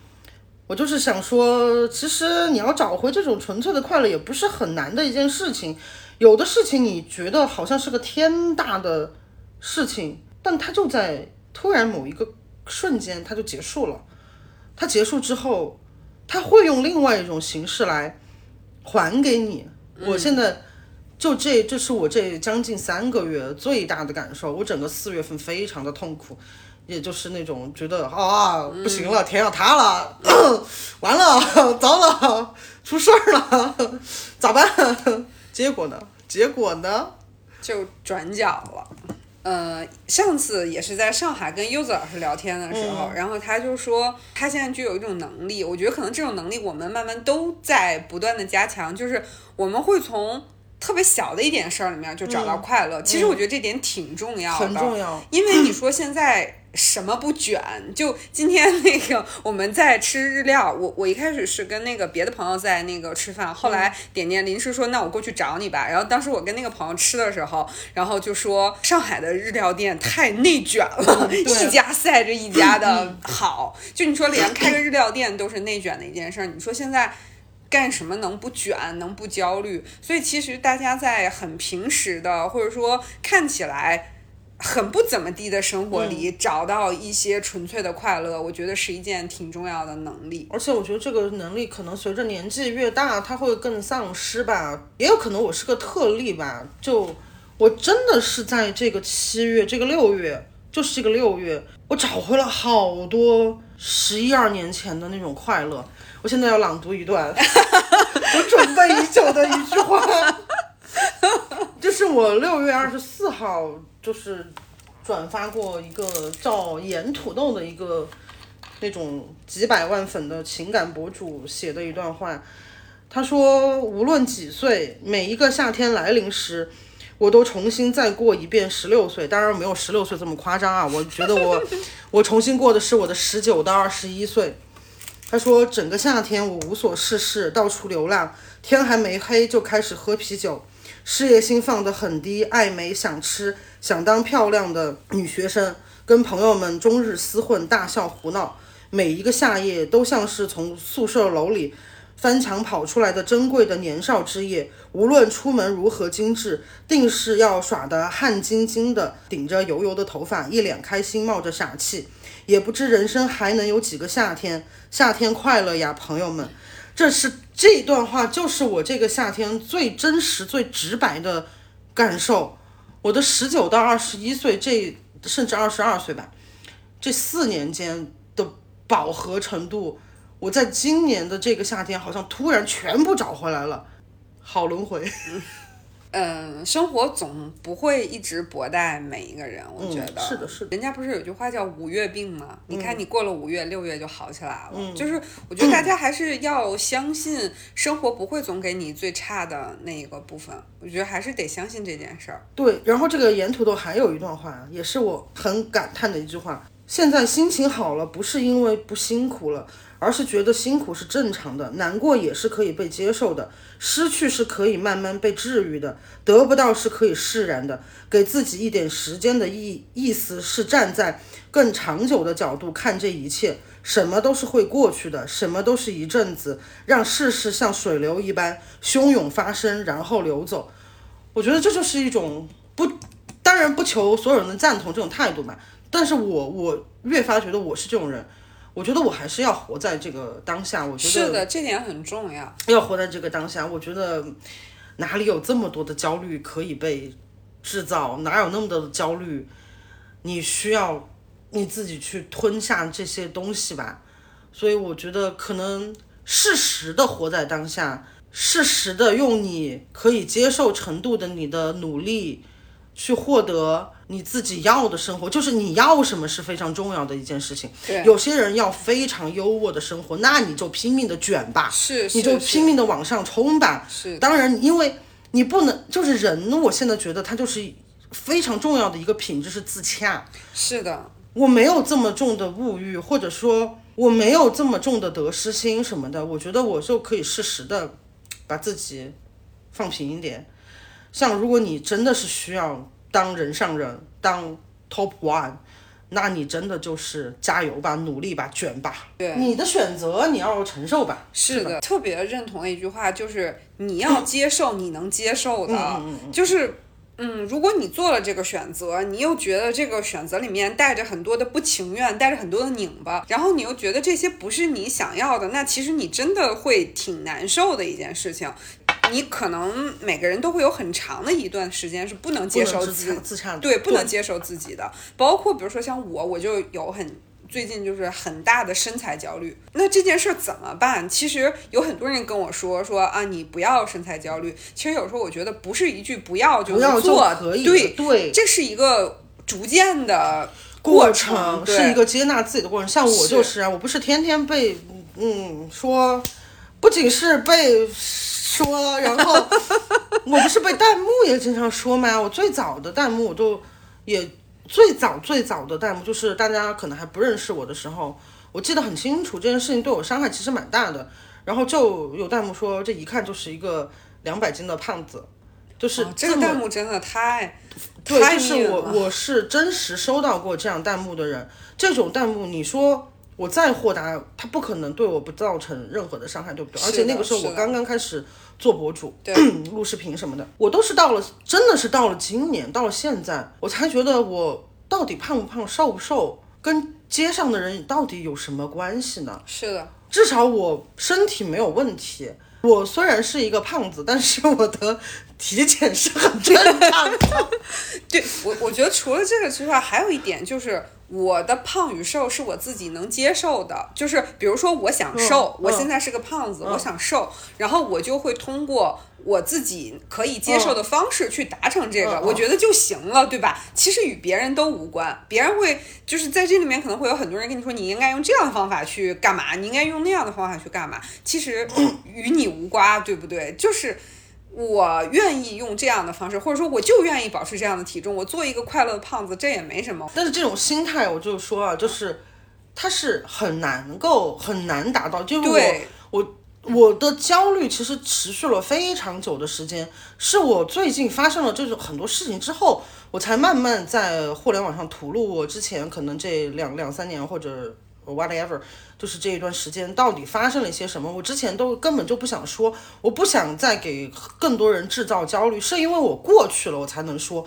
[0.67, 5.75] 我就是想说，其实你要找回这种纯粹的快乐，也不是很难的一件事情。
[6.19, 9.11] 有的事情你觉得好像是个天大的
[9.59, 12.29] 事情，但它就在突然某一个
[12.67, 13.99] 瞬间，它就结束了。
[14.77, 15.80] 它结束之后，
[16.33, 18.17] 它会用另外一种形式来
[18.85, 19.69] 还给你。
[20.07, 20.63] 我现在
[21.19, 24.53] 就这，这是我这将近三个月最大的感受。
[24.53, 26.39] 我整个四月份非常的痛苦，
[26.87, 30.17] 也就是那种觉得啊不行了，天要塌了，
[31.01, 33.75] 完了，糟了，出事儿了，
[34.39, 34.71] 咋办？
[35.53, 36.01] 结果呢？
[36.29, 37.11] 结果呢？
[37.61, 38.89] 就转角了。
[39.43, 49.25] 呃，上次也是在上海跟柚子老师聊天的时候，然后他就说他现在具有一种能力，我觉得可能这种能力我们慢慢都在不断的加强，就是
[49.57, 50.45] 我们会从
[50.79, 53.01] 特别小的一点事儿里面就找到快乐。
[53.03, 55.23] 其实我觉得这点挺重要的，很重要。
[55.31, 57.61] 因为你说现在什么不卷？
[57.95, 65.89] 就今天那个我们在吃日料，我我一开始是跟那个别的朋友在那个吃饭，后来点点临时说那我过去找你吧。
[65.89, 73.77] 然后当时我跟那个朋友吃的时候，然后就说上海的日料店太内卷了， 一家赛着一家的好。
[73.95, 77.13] 就你说连开个日料店都是内卷的一件事儿，你说现在。
[77.69, 79.85] 干什么能不卷，能不焦虑？
[80.03, 84.11] 所以其实大家在很平时的，或者说看起来
[84.63, 90.47] 很不怎么地的生活里，找到一些纯粹的快乐，我觉得是一件挺重要的能力。
[90.51, 94.83] 而且我觉得这个能力可能随着年纪越大，它会更丧失吧。
[94.99, 96.63] 也有可能我是个特例吧。
[96.81, 97.17] 就
[97.57, 105.83] 我真的是在这个七月，这个六月，就是这个六月，我找回了好多十一二年前的那种快乐。
[106.23, 110.07] 我现在要朗读一段 我准备已久的一句话，
[111.81, 113.71] 这是我六月二十四号
[114.03, 114.47] 就是
[115.05, 118.09] 转发过一个叫盐土豆的一个
[118.81, 122.43] 那种几百万粉的情感博主写的一段话。
[123.13, 126.71] 他说：“无论几岁，每一个夏天来临时，
[127.19, 129.27] 我都重新再过一遍十六岁。
[129.27, 131.61] 当然没有十六岁这么夸张啊，我觉得我
[132.13, 134.55] 我重新过的是我的十九到二十一岁。”
[135.29, 138.33] 他说：“整个夏天我无所事事，到处流浪，
[138.63, 140.65] 天还没黑就开始喝啤酒，
[141.13, 145.75] 事业心放得很低，爱美想吃，想当漂亮的女学生，
[146.07, 148.57] 跟朋友们终日厮混，大笑胡闹。
[148.91, 151.75] 每一个夏夜都像是从宿舍楼里
[152.17, 154.71] 翻墙跑出来的珍贵的年少之夜。
[154.93, 162.07] 无论出门如何精致，定是要耍得汗津津的，顶着油油的头发，一脸开心，冒着傻气。
[162.47, 166.49] 也不知人生还能有几个夏天。”夏天快乐呀，朋友们！
[166.95, 171.47] 这是这段话，就是我这个夏天最真实、最直白的
[171.95, 172.59] 感受。
[173.03, 176.31] 我的十九到二十一岁这甚至二十二岁吧，
[177.01, 178.47] 这四年间的
[178.87, 179.99] 饱和程度，
[180.39, 183.87] 我在今年的这个夏天好像突然全部找回来了，
[184.41, 185.11] 好轮回。
[186.13, 192.59] 嗯，生活总不会一直薄待每一个人，我觉得、嗯是的是的人家不是有句话叫“五月病”吗？
[192.67, 194.73] 你看你过了五月，六月就好起来了。
[194.75, 202.45] 嗯就是我觉得大家还是要相信生活不会总给你最差的那一个部分，我觉得还是得相信这件事儿。
[202.55, 206.69] 对，然后这个沿途都还有一段话，也是我很感叹的一句话。
[206.87, 209.65] 现在心情好了，不是因为不辛苦了，
[210.01, 217.81] 而是觉得辛苦是正常的，难过也是可以被接受的，失去是可以慢慢被治愈的，得不到是可以释然的。
[218.09, 230.73] 给自己一点时间的意意思是站在更长久的角度看这一切，什么都是会过去的，什么都是一阵子，让世事像水流一般汹涌发生，然后流走。
[231.35, 232.91] 我觉得这就是一种不，
[233.43, 235.57] 当然不求所有人的赞同这种态度嘛。
[235.91, 238.25] 但是我我越发觉得我是这种人，
[238.73, 240.85] 我觉得我还是要活在这个当下。
[240.85, 242.57] 我觉得是的，这点很重要。
[242.67, 243.67] 要活在这个当下。
[243.67, 244.25] 我觉得
[244.97, 247.15] 哪里有这么多的焦虑可以被
[247.63, 248.19] 制造？
[248.19, 249.47] 哪有那么多的焦虑？
[250.23, 251.09] 你需要
[251.51, 254.03] 你自己去吞下这些东西吧。
[254.53, 262.45] 所以我觉得可能适时的活在当下，适时的用你可以接受程度的你的努力
[262.95, 267.71] 去获得你自己要的生活，就是你要什么是非常重要的一件事情。
[267.87, 273.87] 对有些人要非常优渥的生活，那你就拼命的卷吧，是，你就拼命的往上冲吧。
[273.89, 274.97] 是当然，因为
[275.31, 277.73] 你不能，就是人，我现在觉得他就是
[278.11, 280.27] 非常重要的一个品质是自洽。
[280.53, 287.95] 是的，我没有这么重的物欲，或者说我没有这么重的得失心什么的，我觉得我就可以适时的
[288.47, 289.13] 把自己
[289.71, 290.45] 放平一点。
[291.13, 294.57] 像如果你真的是需要当人上人，当
[294.89, 295.53] top one，
[296.11, 299.09] 那你真的就是加油吧，努力吧，卷吧。
[299.19, 301.27] 对你的选择你要承受吧。
[301.33, 306.75] 是的，特别认同的一句话就是你要接受你能接受的，就是。
[307.23, 318.51] 嗯，如果你做了这个选择，你又觉得这个选择里面带着很多的不情愿，带着很多的拧巴，然后你又觉得这些不是你想要的，那其实你真的会挺难受的一件事情。
[319.11, 327.17] 你可能每个人都会有很长的一段时间是不能接受自自洽自洽的对，不能接受自己的，包括比如说像我，我就有很
[327.49, 329.57] 最近就是很大的身材焦虑。
[329.73, 331.09] 那这件事儿怎么办？
[331.09, 334.55] 其实有很多人跟我说说啊，你不要身材焦虑。
[334.75, 340.49] 其实有时候我觉得不是一句不要就不要做，可以的对对这是一个逐渐的
[340.81, 342.89] 过程，程是一个接纳自己的过程。
[342.89, 344.79] 像我就是啊，我不是天天被
[345.17, 346.23] 嗯说，
[346.81, 349.35] 不仅是被说，然后
[350.25, 352.21] 我不是被弹幕也经常说吗？
[352.21, 353.61] 我最早的弹幕我都
[354.05, 354.29] 也
[354.67, 358.19] 最早最早的弹幕就是大家可能还不认识我的时候，
[358.53, 361.09] 我记得很清楚，这件事情对我伤害其实蛮大的。
[361.45, 363.91] 然后就有弹幕说，这一看就是一个
[364.23, 365.25] 两百斤的胖子，
[365.79, 367.59] 就是哦这个弹幕真的太
[368.05, 371.49] 对，太就是我，我是真实收到过这样弹幕的人。
[371.79, 373.10] 这种弹幕，你说
[373.41, 376.83] 我再豁达，他不可能对我不造成任何的伤害，对不对？
[376.83, 378.23] 而且那个时候我刚刚开始
[378.59, 379.35] 做博主，对
[379.73, 389.41] 录视频什么的，我都是到了，真的是到了今年，到了现在，我才觉得我到底胖不胖、瘦不瘦，跟街上的人到底有什么关系呢？
[389.47, 392.31] 是的，至少我身体没有问题。
[392.61, 395.01] 我虽然是一个胖子，但是我的
[395.39, 397.19] 体检是很正常的。
[398.07, 403.91] 对我，我觉得除了这个之外，还有一点就是我的胖与瘦是我自己能接受的。
[403.95, 413.61] 就是比如说，我想瘦，嗯我现在是个胖子，我想瘦，然后我就会通过我自己可以接受的方式去达成这个，我觉得就行了，对吧？
[413.75, 421.69] 其实与别人都无关，别人会就是在这里面可能会有很多人跟你说，你应该用这样的方法去干嘛，你应该用那样的方法去干嘛，其实
[422.05, 423.53] 与你无关，对不对？
[423.59, 423.99] 就是。
[424.53, 430.11] 我愿意用这样的方式，或者说我就愿意保持这样的体重，我做一个快乐的胖子，这也没什么。
[430.15, 432.21] 但是这种心态，我就说啊，就是
[432.75, 435.23] 它是很难够很难达到。
[435.23, 436.21] 就是对我
[436.63, 447.75] 我我的焦虑其实持续了非常久的时间，是我最近发生了这种很多事情之后，我才慢慢在互联网上吐露我之前可能这两两三年或者
[448.15, 448.61] whatever，
[448.99, 457.47] 就是这一段时间到底发生了一些什么，我之前都根本就不想说，我不想再给更多人制造焦虑，是因为我过去了我才能说，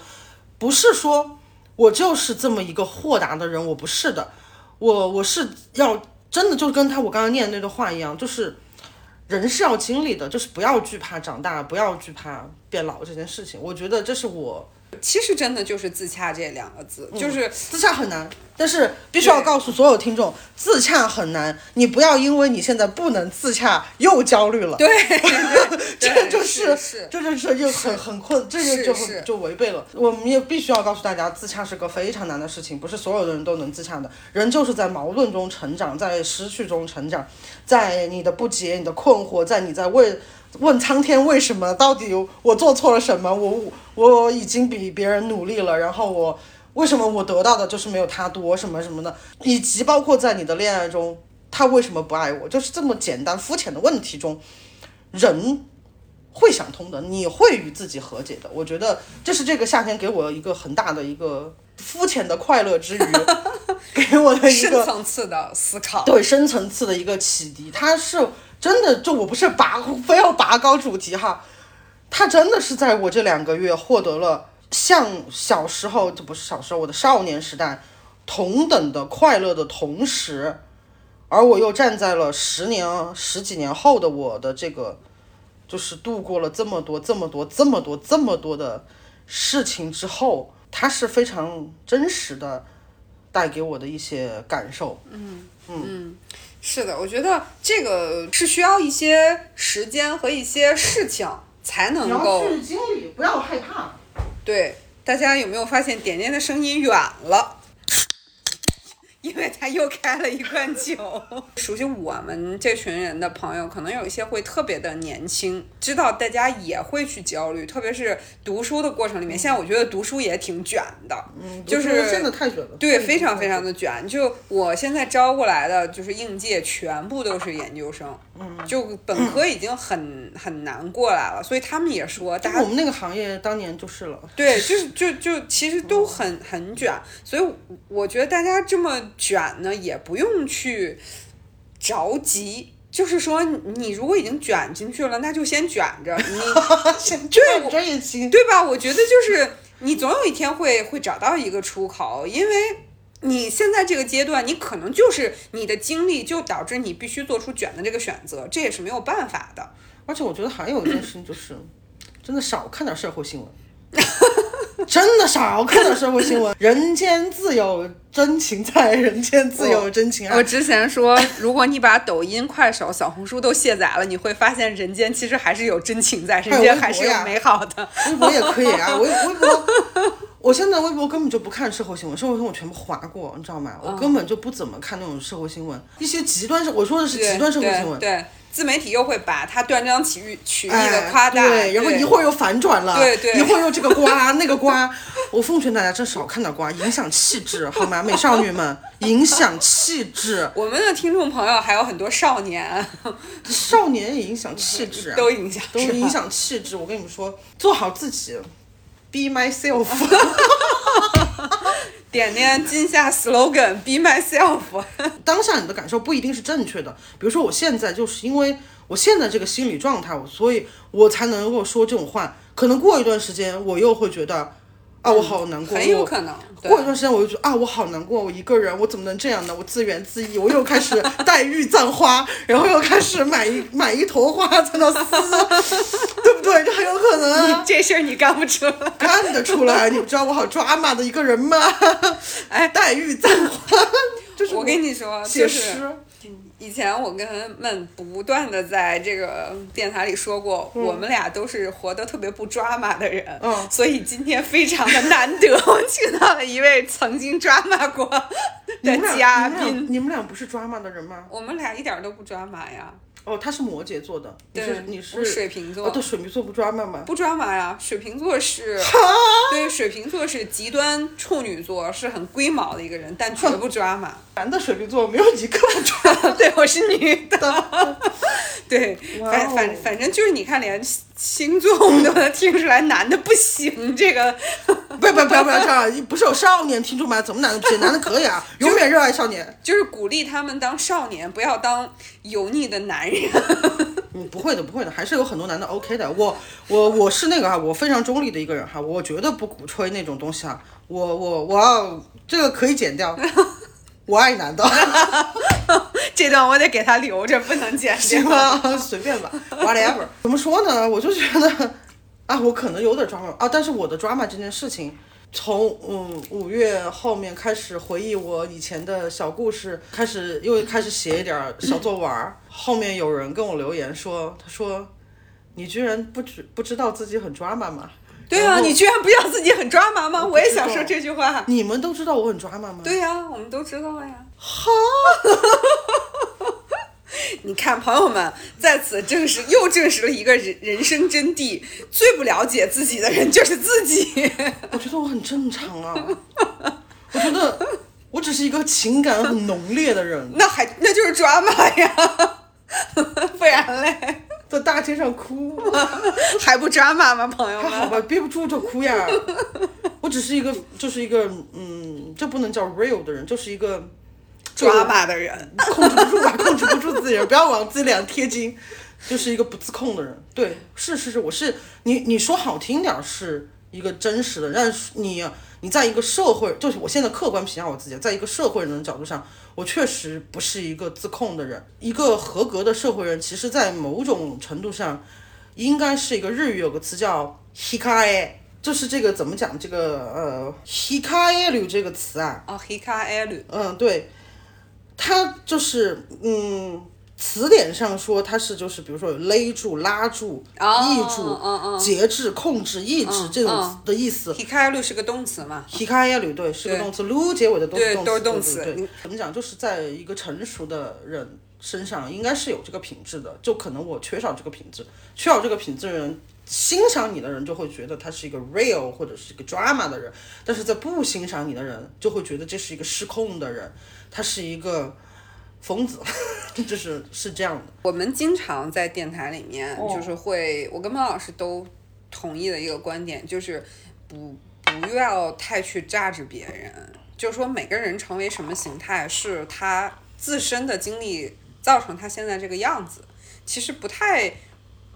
[0.58, 1.40] 不是说。
[1.76, 4.32] 我就是这么一个豁达的人，我不是的，
[4.78, 6.00] 我我是要
[6.30, 8.56] 真的就跟他我刚刚念的那段话一样，就是
[9.28, 13.60] 人是要经历的，就是不要惧怕长大，不要惧怕变老这件事情。
[13.60, 14.70] 我觉得这是我
[15.02, 21.58] 其实真的就是自洽这两个字，就是自洽很难，但是必须要告诉所有听众，自洽很难。
[21.76, 24.78] 你不要因为你现在不能自洽又焦虑了。
[24.78, 24.88] 对，
[26.00, 29.86] 这对就是是这就是就很很困，这就就是就违背了。
[29.94, 34.10] 我们也必须要告诉大家，自洽是个非常难的事情，不是所有的人都能自洽的。
[34.32, 37.26] 人就是在矛盾中成长，在失去中成长，
[37.66, 40.20] 在你的不解、你的困惑，在你在为
[40.60, 43.34] 问苍天为什么，到底我做错了什么？
[43.34, 43.60] 我
[43.96, 46.40] 我已经比别人努力了，然后我
[46.74, 51.18] 为什么我得到的就是没有他多什么什么的，以及包括在你的恋爱中，
[51.50, 54.40] 他为什么不爱我，就是这么简单肤浅的问题中，
[55.12, 55.66] 人
[56.32, 58.50] 会想通的，你会与自己和解的。
[58.54, 63.00] 我觉得这是这个夏天给我一个很大的一个肤浅的快乐之余，
[63.94, 66.04] 给我的一深个层次的思考。
[66.06, 67.70] 对深层次的一个启迪。
[67.72, 68.28] 它是
[68.64, 71.44] 真的，就我不是拔非要拔高主题哈，
[72.10, 77.84] 他真的是在我这两个月获得了像小时候，这不是小时候，我的少年时代
[78.26, 80.62] 同等的快乐的同时，
[81.28, 84.98] 而我又站在了十年十几年后的我的这个，
[85.68, 88.86] 就是度过了这么多这么多这么多这么多的
[89.26, 92.64] 事情之后，它是非常真实的
[93.30, 94.98] 带给我的一些感受。
[96.66, 101.30] 是的，我觉得这个是需要一些时间和一些事情
[101.62, 103.92] 才能够去经历，不要害怕。
[104.46, 104.76] 对。
[105.06, 107.58] 大家有没有发现点点的声音远了？
[109.24, 111.22] 因为他又开了一罐酒。
[111.56, 119.40] 熟悉我们这群人的朋友，可能有一些会特别的年轻，知道大家也会去焦虑，特别是读书的过程里面。
[119.40, 122.76] 现在我觉得读书也挺卷的，嗯，就是真的太卷了。
[122.78, 124.06] 对，非常非常的卷。
[124.06, 134.20] 就我现在招过来的，就是应届全部都是研究生，嗯，就本科已经很 很难过来了，所以他们也说，大家我们那个行业当年就是了。
[134.36, 137.44] 对，就是就就其实都很很卷，所以
[137.88, 141.00] 我觉得大家这么卷呢，也不用去
[141.80, 142.74] 着急。
[142.92, 146.16] 就是说，你如果已经卷进去了，那就先卷着。
[146.16, 146.40] 你
[147.28, 148.62] 对，着也行，对吧？
[148.64, 149.50] 我觉得就是
[149.80, 152.54] 你总有一天会会找到一个出口，因为
[153.22, 159.72] 你现在这个阶段，你可能就是你的经历就导致你必须做出卷的这个选择，这也是没有办法的。
[160.06, 161.58] 而且我觉得还有一件事情就是，
[162.22, 163.50] 真的少看点社会新闻。
[164.88, 170.36] 真的少看点社会新闻，人间自有真情在，人间自有真情爱。
[170.36, 177.88] 我之前说，如果你把抖音、快手、小红书都卸载了，你会发现人间其实还是有真情在，人间还是有美好的。
[178.08, 179.66] 微博也可以啊，微 微博，
[180.40, 183.72] 我现在微博根本就不看社会新闻，社会新闻我全部划过，你知道吗？
[183.82, 188.00] 我根本就不怎么看那种社会新闻，一些极端社，我说的是极端社会新闻。
[188.00, 188.24] 对。
[188.54, 194.88] 自媒体又会把它断章取义、曲意的夸大，对，然后一会儿又反转了，对对，一会儿又这个瓜 那个瓜，
[195.32, 198.04] 我奉劝大家真少看点瓜，影响气质，好吗？
[198.04, 200.48] 美少女们，影响气质。
[200.54, 202.88] 我们的听众朋友还有很多少年，
[203.44, 206.76] 少年也影响气质， 都影响，都影响气质。
[206.76, 208.38] 我跟你们说，做好自己
[209.12, 209.88] ，be myself。
[212.14, 214.62] 点点今夏 slogan be myself。
[215.26, 218.56] 当下你的感受不一定是正确的，比如说我现在就是因为
[218.88, 222.38] 我现在这个心理状态，所以我才能够说这种话。
[222.54, 224.56] 可能过一段时间我又会觉得
[225.04, 225.78] 啊，我好难过。
[225.78, 226.34] 很有可能。
[226.64, 229.54] 过一段时间我就觉得啊，我好难过，我一个人，我怎么能这样呢？
[229.54, 235.00] 我自怨自艾，我又开始 黛玉葬花，然后又开始买一买一坨花在那撕，
[236.24, 236.64] 对不对？
[236.64, 237.64] 这很有可能啊。
[237.68, 239.90] 这事儿你干不出来，干得出来。
[239.90, 241.58] 你知道我好抓马的一个人吗？
[242.48, 243.78] 哎， 黛玉葬花，
[244.38, 245.74] 就是我跟你说，写诗。
[246.64, 247.28] 以前我跟
[247.60, 258.06] 们不断的在这个电台里说过，我们俩都是活得特别不抓马的人，嗯，所以今天非常的难得， 我请到了一位曾经抓马过
[258.82, 259.88] 的嘉宾。
[259.90, 261.26] 你们俩不是抓马的人吗？
[261.30, 262.94] 我们俩一点都不抓马呀。
[263.26, 267.04] 哦，他是摩羯座的，你是你是水瓶座，哦，对，水瓶座不抓马吗？
[267.06, 268.78] 不抓马呀，水瓶座是，
[269.52, 274.18] 对，水瓶座是极端处女座，是很龟毛的一个人，但绝不抓马。
[274.36, 277.98] 男的水瓶座没有一个不抓， 对，我是女的，
[278.68, 280.82] 对，反反反正就是你看，连
[281.24, 284.36] 星座我们都能听出来，男的不行， 这个，
[285.00, 287.22] 不要不要不要不要这样，不是有少年听众吗？
[287.22, 287.80] 怎么男的不行？
[287.80, 291.90] 男的可以啊， 永远热爱少年，就是鼓励他们当少年，不要当
[292.24, 293.32] 油腻的男人。
[294.14, 296.12] 嗯，不会的，不会的，还是有很多男的 OK 的。
[296.12, 296.38] 我
[296.68, 300.62] 我我是那个哈，我非常中立的一个人哈，我绝对不鼓吹那种东西哈。
[300.90, 303.18] 我我我要这个可以剪掉，
[304.06, 304.64] 我爱男的。
[306.16, 308.62] 这段我得给他留着，不能剪行吗？
[308.78, 310.06] 随便吧，whatever。
[310.22, 310.88] 怎么说呢？
[310.88, 311.74] 我就觉得。
[312.26, 314.98] 啊，我可能有点 drama 啊，但是我的 drama 这件事情，
[315.34, 322.38] 从嗯五月后面开始回忆我以前的小故事，开始又开始写一点儿小作文儿。
[322.48, 324.88] 后面有人跟我留言说，他说
[325.56, 327.90] 你居然不知不知道自己很 drama 吗？
[328.30, 330.26] 对啊，你居然不知道自己很抓马吗？
[330.26, 331.44] 我也想说这句话。
[331.48, 332.80] 你们都知道我很 drama 吗？
[332.86, 334.26] 对呀、我们都知道呀。
[334.38, 334.72] 好，
[337.44, 341.62] 你看，朋友们，在此证实又证实了一个人人生真谛：
[341.92, 344.32] 最不了解自己的人就是自己。
[344.72, 346.08] 我觉得我很正常啊，
[347.12, 347.60] 我觉得
[348.12, 351.96] 我只是一个情感很浓烈的人， 那还那就是抓马呀，
[353.38, 355.60] 不然嘞在大街上哭，
[356.40, 357.26] 还不抓马吗？
[357.28, 359.08] 朋友们，还好吧，憋不住就哭呀。
[360.00, 363.88] 我只是一个，就是一个，嗯，这不能叫 real 的人，就是一个
[364.56, 365.56] 抓把的人。
[365.58, 368.56] 控制不住吧， 控制不住自己人，不要往自己脸上贴金，
[369.08, 370.24] 就是一个不自控的人。
[370.34, 375.26] 对，是是是，我是你你说好听点儿是一个真实的，但是你
[375.62, 379.26] 你在一个社会，就是我现在客观评价我自己，在一个社会人的角度上，
[379.56, 381.66] 我确实不是一个自控的人。
[381.80, 385.04] 一个合格的社会人，其实在某种程度上，
[385.56, 388.30] 应该是一个日语有个词叫 hikai，。
[388.62, 389.60] 就是这个怎么讲？
[389.60, 394.10] 这个呃，hikae 这个词啊，哦，hika e l 嗯，对，
[394.98, 396.82] 它就是嗯，
[397.18, 404.34] 词典上说它是就是比如说有勒住、拉住、哦抑住、节制、控制、抑制这种嗯的意思。
[404.34, 409.34] hika e l 是个动词嘛？hikayalu 对是个动词，lu 结尾的都是动词，对都是动词怎么讲？
[409.34, 413.38] 就是在一个成熟的人身上，应该是有这个品质的。
[413.42, 414.86] 就可能我缺少这个品质，
[415.16, 416.20] 缺少这个品质的人。
[416.46, 420.12] 欣赏你的人就会觉得他是一个 real 或者是一个 drama 的人，
[420.44, 423.72] 但是在不欣赏你的人就会觉得这是一个失控的人，
[424.12, 424.94] 他是一个
[425.62, 426.00] 疯子，
[426.68, 427.74] 就是是这样的。
[427.84, 431.66] 我们经常在电台里面，哦就是会，我跟孟老师都
[432.12, 433.64] 同意的一个观点，就是
[434.10, 443.02] 不不要太去榨着别人，就是说每个人成为什么形态，是他自身的经历造成他现在这个样子，
[443.46, 444.34] 其实不太。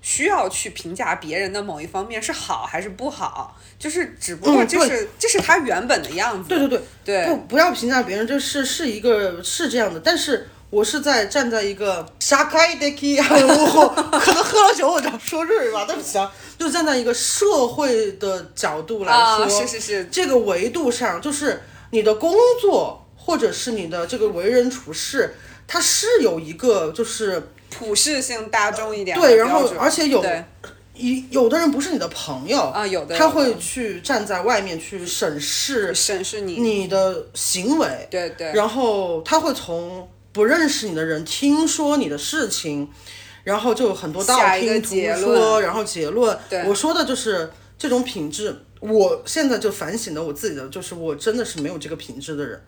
[0.08, 6.48] 需要去评价别人的某一方面是好还是不好，就是只不过嗯这是、这是他原本的样子。
[6.48, 7.26] 对对对，对。
[7.26, 25.36] 不不要评价别人，这是是一个是这样的，但是我是在站在一个沙开的 我可能喝了酒我就要说日语吧，对不起啊，就站在一个社会的角度来说，啊，是是是，这个维度上，就是你的工作或者是你的这个为人处事，
[25.68, 30.44] 它是有一个就是普适性大众一点的对，然后而且有对。
[30.96, 42.90] 一有的人不是你的朋友啊有的他会去站在外面去审视审视你，你的行为，对对，然后他会从不认识你的人听说你的事情，
[43.44, 46.36] 然后就有很多道听途说，然后结论。
[46.50, 46.64] 对。
[46.64, 48.64] 我说的就是这种品质。
[48.80, 52.62] 我现在就反省的我自己的，就是我真的是没有这个品质的人，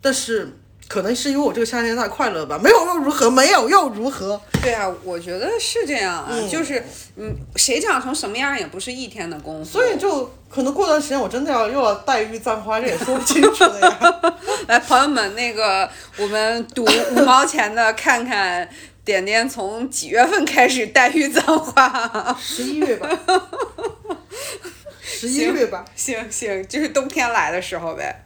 [0.00, 0.48] 但是
[0.88, 3.30] 可能是因为我这个夏天太快乐吧，没有又如何？
[3.30, 4.40] 没有又如何？
[4.62, 6.82] 对啊，我觉得是这样啊，嗯就是
[7.16, 9.70] 嗯，谁长成什么样也不是一天的功夫。
[9.70, 13.98] 所以就可能过段时间我真的要又要黛玉葬花，这也说不清楚的呀。
[14.66, 18.66] 来，朋友们，那个我们赌 五毛钱的，看看
[19.04, 22.36] 点点从几月份开始黛玉葬花。
[22.40, 23.08] 十一月吧，
[25.04, 25.84] 十一月吧。
[25.94, 28.24] 行行，就是冬天来的时候呗。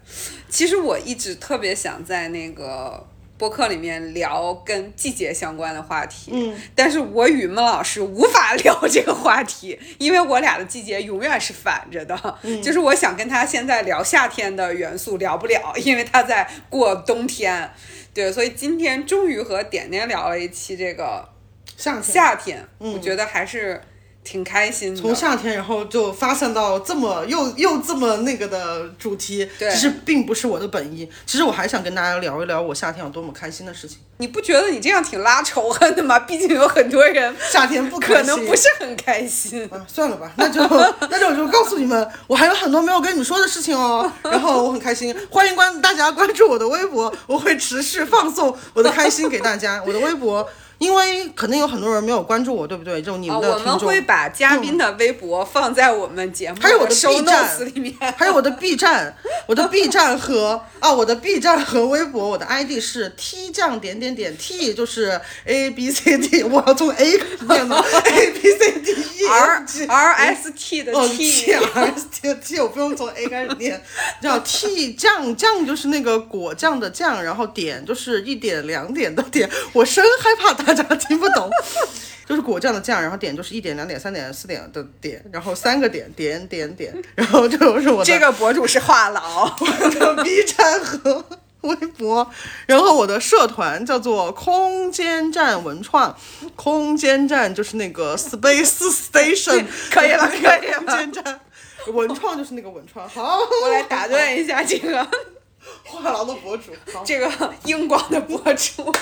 [0.53, 3.05] 其实我一直特别想在那个
[3.38, 12.38] 播客里面聊跟季节相关的话题，嗯，但是我与孟老师无法聊这个话题，因为我俩的季节永远是反着的。
[12.62, 17.68] 就是我想跟他现在聊夏天的元素聊不了，因为他在过冬天。
[18.14, 21.26] 对，所以今天终于和点点聊了一期这个
[21.78, 23.80] 夏天，夏天，我觉得还是
[24.24, 25.00] 挺开心的。
[25.00, 31.08] 从夏天，然后就发散到这么又又这么那个的主题，其实并不是我的本意。
[31.26, 33.98] 其实我还想跟大家聊一聊我夏天有多么开心的事情。
[34.18, 36.20] 你不觉得你这样挺拉仇恨的吗？
[36.20, 39.68] 毕竟有很多人夏天不可能不是很开心。
[39.72, 40.60] 啊，算了吧，那就
[41.10, 44.10] 那就我就告诉你们，我还有很多没有跟你们说的事情哦。
[44.22, 49.82] 然后我很开心，欢迎关大家关注我的微博，我会持续放送我的开心给大家。
[49.84, 50.48] 我的微博，
[50.82, 53.00] 因为可能有很多人没有关注我，对不对？
[53.00, 53.72] 就你啊，们的听众。
[53.74, 57.64] 我们会把嘉宾的微博放在我们节目还有我的 B 站。
[57.74, 57.94] 里面。
[58.16, 59.16] 还有我的 B 站，
[59.46, 67.76] 我的 B 站和啊，我的 B 站和微博，我的 ID 是 T 酱点点点 T，就是 A B C D，我要从 A 开始念的
[67.76, 72.34] A B C D E R R S T 的哦 T，T R S T 的
[72.34, 73.80] T，我不用从 A 开始念，
[74.20, 81.50] 叫 T 酱酱就是那个果酱的酱，然后点就是一点两点的点，我深害怕大大家听不懂。
[82.24, 89.20] 就是果酱的酱，然后点就是一点、两点、三点、四点的点，然后三个点点点点， 然后这就是我的这个博主是话痨，
[89.60, 91.24] 我的 B 站和
[91.62, 92.30] 微博，
[92.66, 96.16] 然后我的社团叫做空间站文创，
[96.54, 98.78] 空间站就是那个 Space
[99.10, 101.40] Station，可以了可以了空间站。
[101.92, 105.04] 文创就是那个文创，好，我来打断一下这个
[105.84, 107.28] 话痨的博主，好，这个
[107.64, 108.94] 英广的博主。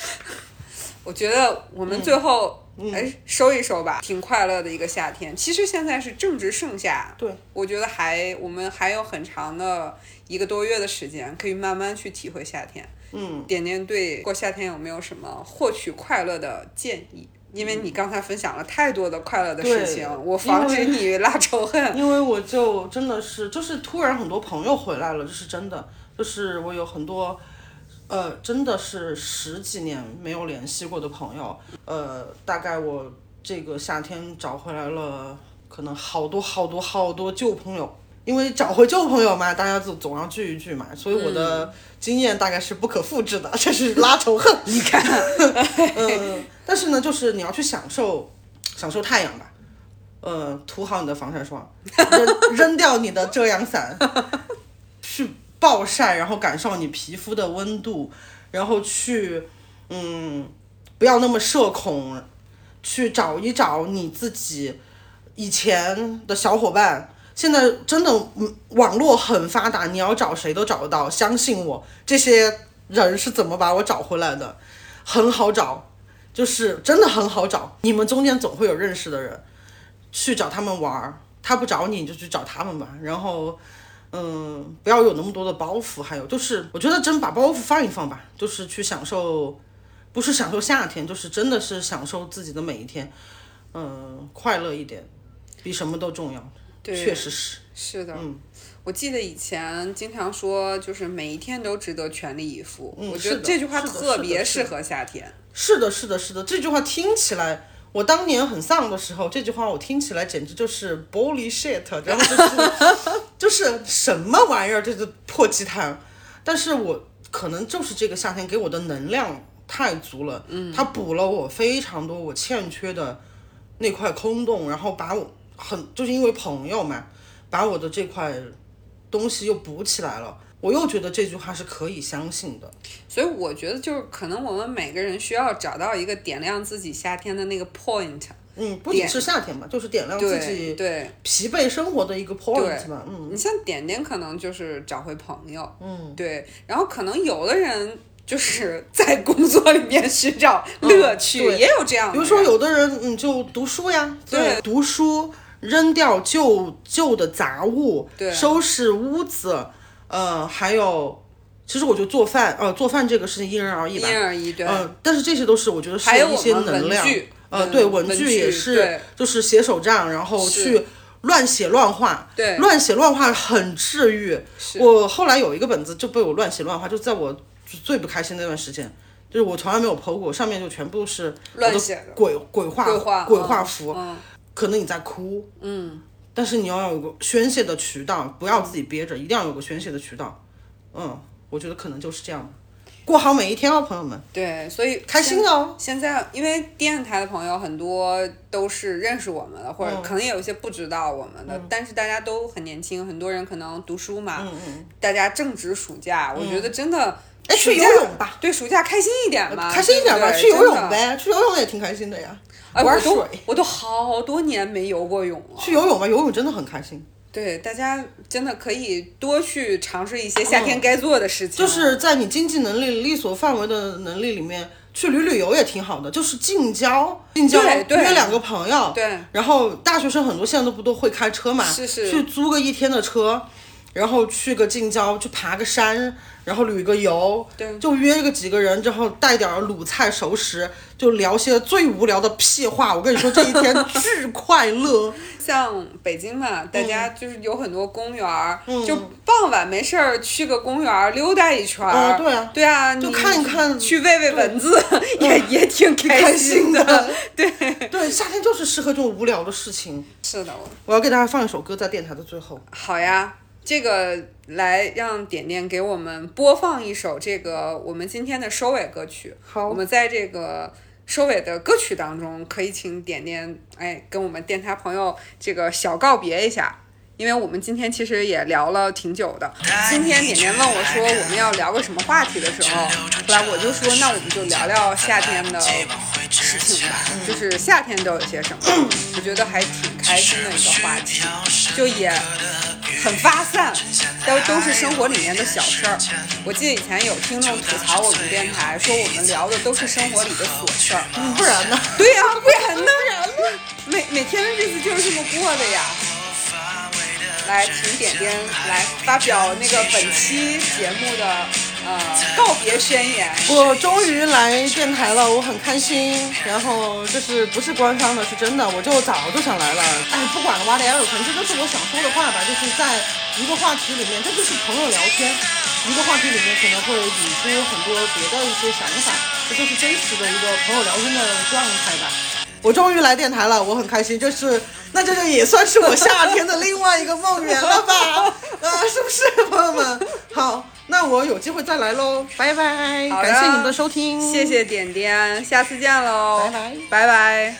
[1.04, 2.60] 我觉得我们最后
[2.92, 5.36] 哎收一收吧，挺快乐的一个夏天。
[5.36, 12.86] 其实现在是正值盛夏，对，我觉得还我们还有很长的一个多月的时间，可以慢慢去体会夏天。
[13.12, 17.28] 嗯，点点对过夏天有没有什么获取快乐的建议？
[17.52, 21.80] 因为你刚才分享了太多的快乐的事情，我防止你拉仇恨。
[21.96, 25.88] 因为我就真的是，就是突然很多朋友回来了，这是真的，
[26.18, 27.40] 就是我有很多。
[28.08, 33.10] 呃，真的是十几年没有联系过的朋友，呃，大概我
[33.42, 35.36] 这个夏天找回来了，
[35.68, 44.56] 可能好多好多好多旧朋友，因为找回旧朋友嘛，大家总总要聚一聚嘛，所以我的经验大概是不可复制的， 这是拉仇恨。
[44.64, 45.02] 你看，
[45.96, 48.30] 嗯，但是呢，就是你要去享受
[48.76, 49.52] 享受太阳吧，
[50.20, 51.68] 呃，涂好你的防晒霜，
[52.10, 52.26] 扔
[52.56, 54.55] 扔掉你的遮阳伞，去
[55.66, 58.08] 暴晒，然后感受你皮肤的温度，
[58.52, 59.42] 然后去，
[59.90, 60.48] 嗯，
[60.96, 62.22] 不要那么社恐，
[62.84, 64.78] 去找一找你自己
[65.34, 67.12] 以前的小伙伴。
[67.34, 71.10] 现在真的，嗯，网络很发达，你要找谁都找得到。
[71.10, 74.56] 相信我，这些人是怎么把我找回来的，
[75.04, 75.90] 很好找，
[76.32, 77.76] 就是真的很好找。
[77.80, 79.42] 你们中间总会有认识的人，
[80.12, 81.18] 去找他们玩儿。
[81.42, 82.86] 他不找你，你就去找他们吧。
[83.02, 83.58] 然后，
[84.12, 86.02] 嗯，不要有那么多的包袱。
[86.02, 89.58] 还有就是，我觉得真把包袱放一放吧，就是去享受，
[90.12, 93.12] 不是享受夏天，就是真的是享受自己的每一天。
[93.74, 95.06] 嗯，快乐一点，
[95.62, 96.52] 比什么都重要。
[96.82, 97.58] 对确实是。
[97.74, 98.38] 是的，嗯
[98.84, 102.96] 我记得以前经常说，就是每一天都值得全力以赴。
[102.98, 105.30] 嗯我觉得这句话特别适合夏天。
[105.52, 115.98] 是的，是的，是的，这句话听起来，我当年很丧的时候，这句话我听起来简直就是 bullshit，然后就是就是什么玩意儿，这是破鸡汤。
[116.42, 123.20] 但是我可能就是这个夏天给我的能量太足了，嗯，它补了我非常多我欠缺的
[123.78, 127.04] 那块空洞，然后把我很就是因为朋友嘛，
[127.50, 128.32] 把我的这块
[129.10, 130.38] 东西又补起来了。
[130.60, 132.70] 我又觉得这句话是可以相信的。
[133.08, 138.22] 所以我觉得就是可能我们每个人需要找到一个点亮自己夏天的那个 point。
[138.56, 143.02] 嗯，不仅是夏天嘛，就是点亮自己对，疲惫生活的一个 point 嘛。
[143.06, 152.12] 嗯，你像点点可能就是找回朋友，嗯，对，然后可能有的人就是在工作里面寻找乐趣，也有这样的。
[152.14, 159.66] 比如说有的人，你，就读书呀，对读书，扔掉旧旧的杂物，对收拾屋子，
[160.08, 161.22] 呃，还有，
[161.66, 170.84] 其实我觉得做饭，呃，做饭这个事情因人而异吧，因人而异，对，嗯、但是这些都是我觉得是还有一些我们能量文具，呃，嗯对，文文具也是，就是写手账，然后去
[171.22, 172.56] 乱写乱画，对。
[172.58, 174.38] 乱写乱画很治愈。
[174.78, 177.36] 我后来有一个本子就被我乱写乱画，就在我
[177.84, 178.92] 最不开心那段时间，
[179.30, 182.84] 就是我从来没有剖过，上面就全部都是乱写的鬼鬼画
[183.24, 184.16] 鬼画符，嗯。
[184.54, 186.00] 可能你在哭，嗯，
[186.32, 190.42] 但是你要有个宣泄的渠道，不要自己憋着，一定要有个宣泄的渠道，
[190.94, 191.20] 嗯，
[191.50, 192.40] 我觉得可能就是这样。
[192.40, 192.48] 的，
[193.06, 195.74] 过好每一天哦，朋友们，对，所以开心哦。
[195.78, 198.18] 现在因为电台的朋友很多
[198.50, 204.46] 都是认识我们的，嗯或者可能也有一些不知道我们的，但是大家都很年轻，很多人可能读书嘛，
[205.00, 206.98] 大家正值暑假，我觉得真的。
[207.06, 207.14] 嗯
[207.48, 210.74] 哎去游泳吧，对，暑假开心一点嘛，开心一点吧，去游泳。
[210.90, 212.36] 呗，去游泳也挺开心的呀。
[212.72, 215.56] 哎，玩我都水，我都好多年没游过泳了。
[215.56, 217.06] 去游泳吧，游泳真的很开心。
[217.36, 221.58] 对，大家真的可以多去尝试一些夏天该做的事情。
[221.58, 226.10] 就是在你经济能力力所范围的能力里面，去旅旅游也挺好的。
[226.10, 233.42] 就是近郊，近郊约两个朋友，对，然后大学生很多现在都不都会开车嘛，是是去租个一天的车，
[233.96, 242.94] 然后去个近郊，去爬个山，然后旅个游，对就约个几个人，之后带点儿鲁菜熟食，就聊些最无聊的屁话。
[242.94, 245.14] 我跟你说，这一天巨快乐。
[245.46, 248.94] 像北京嘛，大嗯家就是有很多公园儿，就
[249.24, 251.90] 傍晚没事儿去个公园儿溜达一圈儿。
[251.90, 254.78] 啊对啊对啊，就看一看去喂喂蚊子，
[255.20, 257.10] 也也挺开心心的。
[257.36, 257.48] 对，
[257.88, 260.04] 对，夏天就是适合这种无聊的事情。
[260.22, 262.60] 是的，我我要给大家放一首歌，在电台的最后。
[262.72, 263.32] 好呀，
[263.66, 269.34] 这个来让点点给我们播放一首这个我们今天的收尾歌曲。
[269.44, 270.72] 好我们在这个
[271.04, 276.80] 收尾的歌曲当中，可以请点点哎跟我们电台朋友这个小告别一下。
[277.16, 279.50] 因为我们今天其实也聊了挺久的，
[279.88, 282.90] 今天点点问我说我们要聊个什么话题的时候，后
[283.28, 285.58] 来我就说那我们就聊聊夏天的
[286.28, 286.94] 事情吧，
[287.26, 288.58] 就是夏天都有些什么，
[289.16, 291.22] 我觉得还挺开心的一个话题，
[291.74, 292.12] 就也
[293.02, 293.72] 很发散，
[294.26, 295.98] 都都是生活里面的小事儿。
[296.44, 301.02] 我记得以前有听众吐槽我们电台，说我们聊的都是生活里的琐事儿。
[301.16, 301.80] 嗯不然呢？
[301.98, 302.90] 对呀、不然呢？
[303.86, 305.82] 每每天的日子就是这么过的呀。
[307.48, 308.32] 来，请点点
[308.68, 311.46] 来发表那个本期节目的
[311.86, 312.00] 呃
[312.36, 313.30] 告别宣言。
[313.48, 316.34] 我终于来电台了，我很开心。
[316.44, 319.82] 然后就是不是官方的，是真的，我就早就想来了。
[320.12, 322.98] 哎不管了哇，连有可能这都是我想说的话吧，就是在
[323.38, 325.32] 一个话题里面，这就是朋友聊天。
[325.88, 329.12] 一个话题里面可能会引出很多别的一些想法，
[329.48, 332.10] 这就是真实的一个朋友聊天的状态吧。
[332.60, 334.60] 我终于来电台了，我很开心，就是
[334.90, 337.94] 那这就也算是我夏天的另外一个梦圆了吧？
[338.62, 340.08] 啊，是不是，朋友们？
[340.34, 346.76] 好，那我有机会再来喽，拜拜，感谢你们的收听，谢谢点点，下次见喽，拜拜。
[346.88, 347.56] 拜拜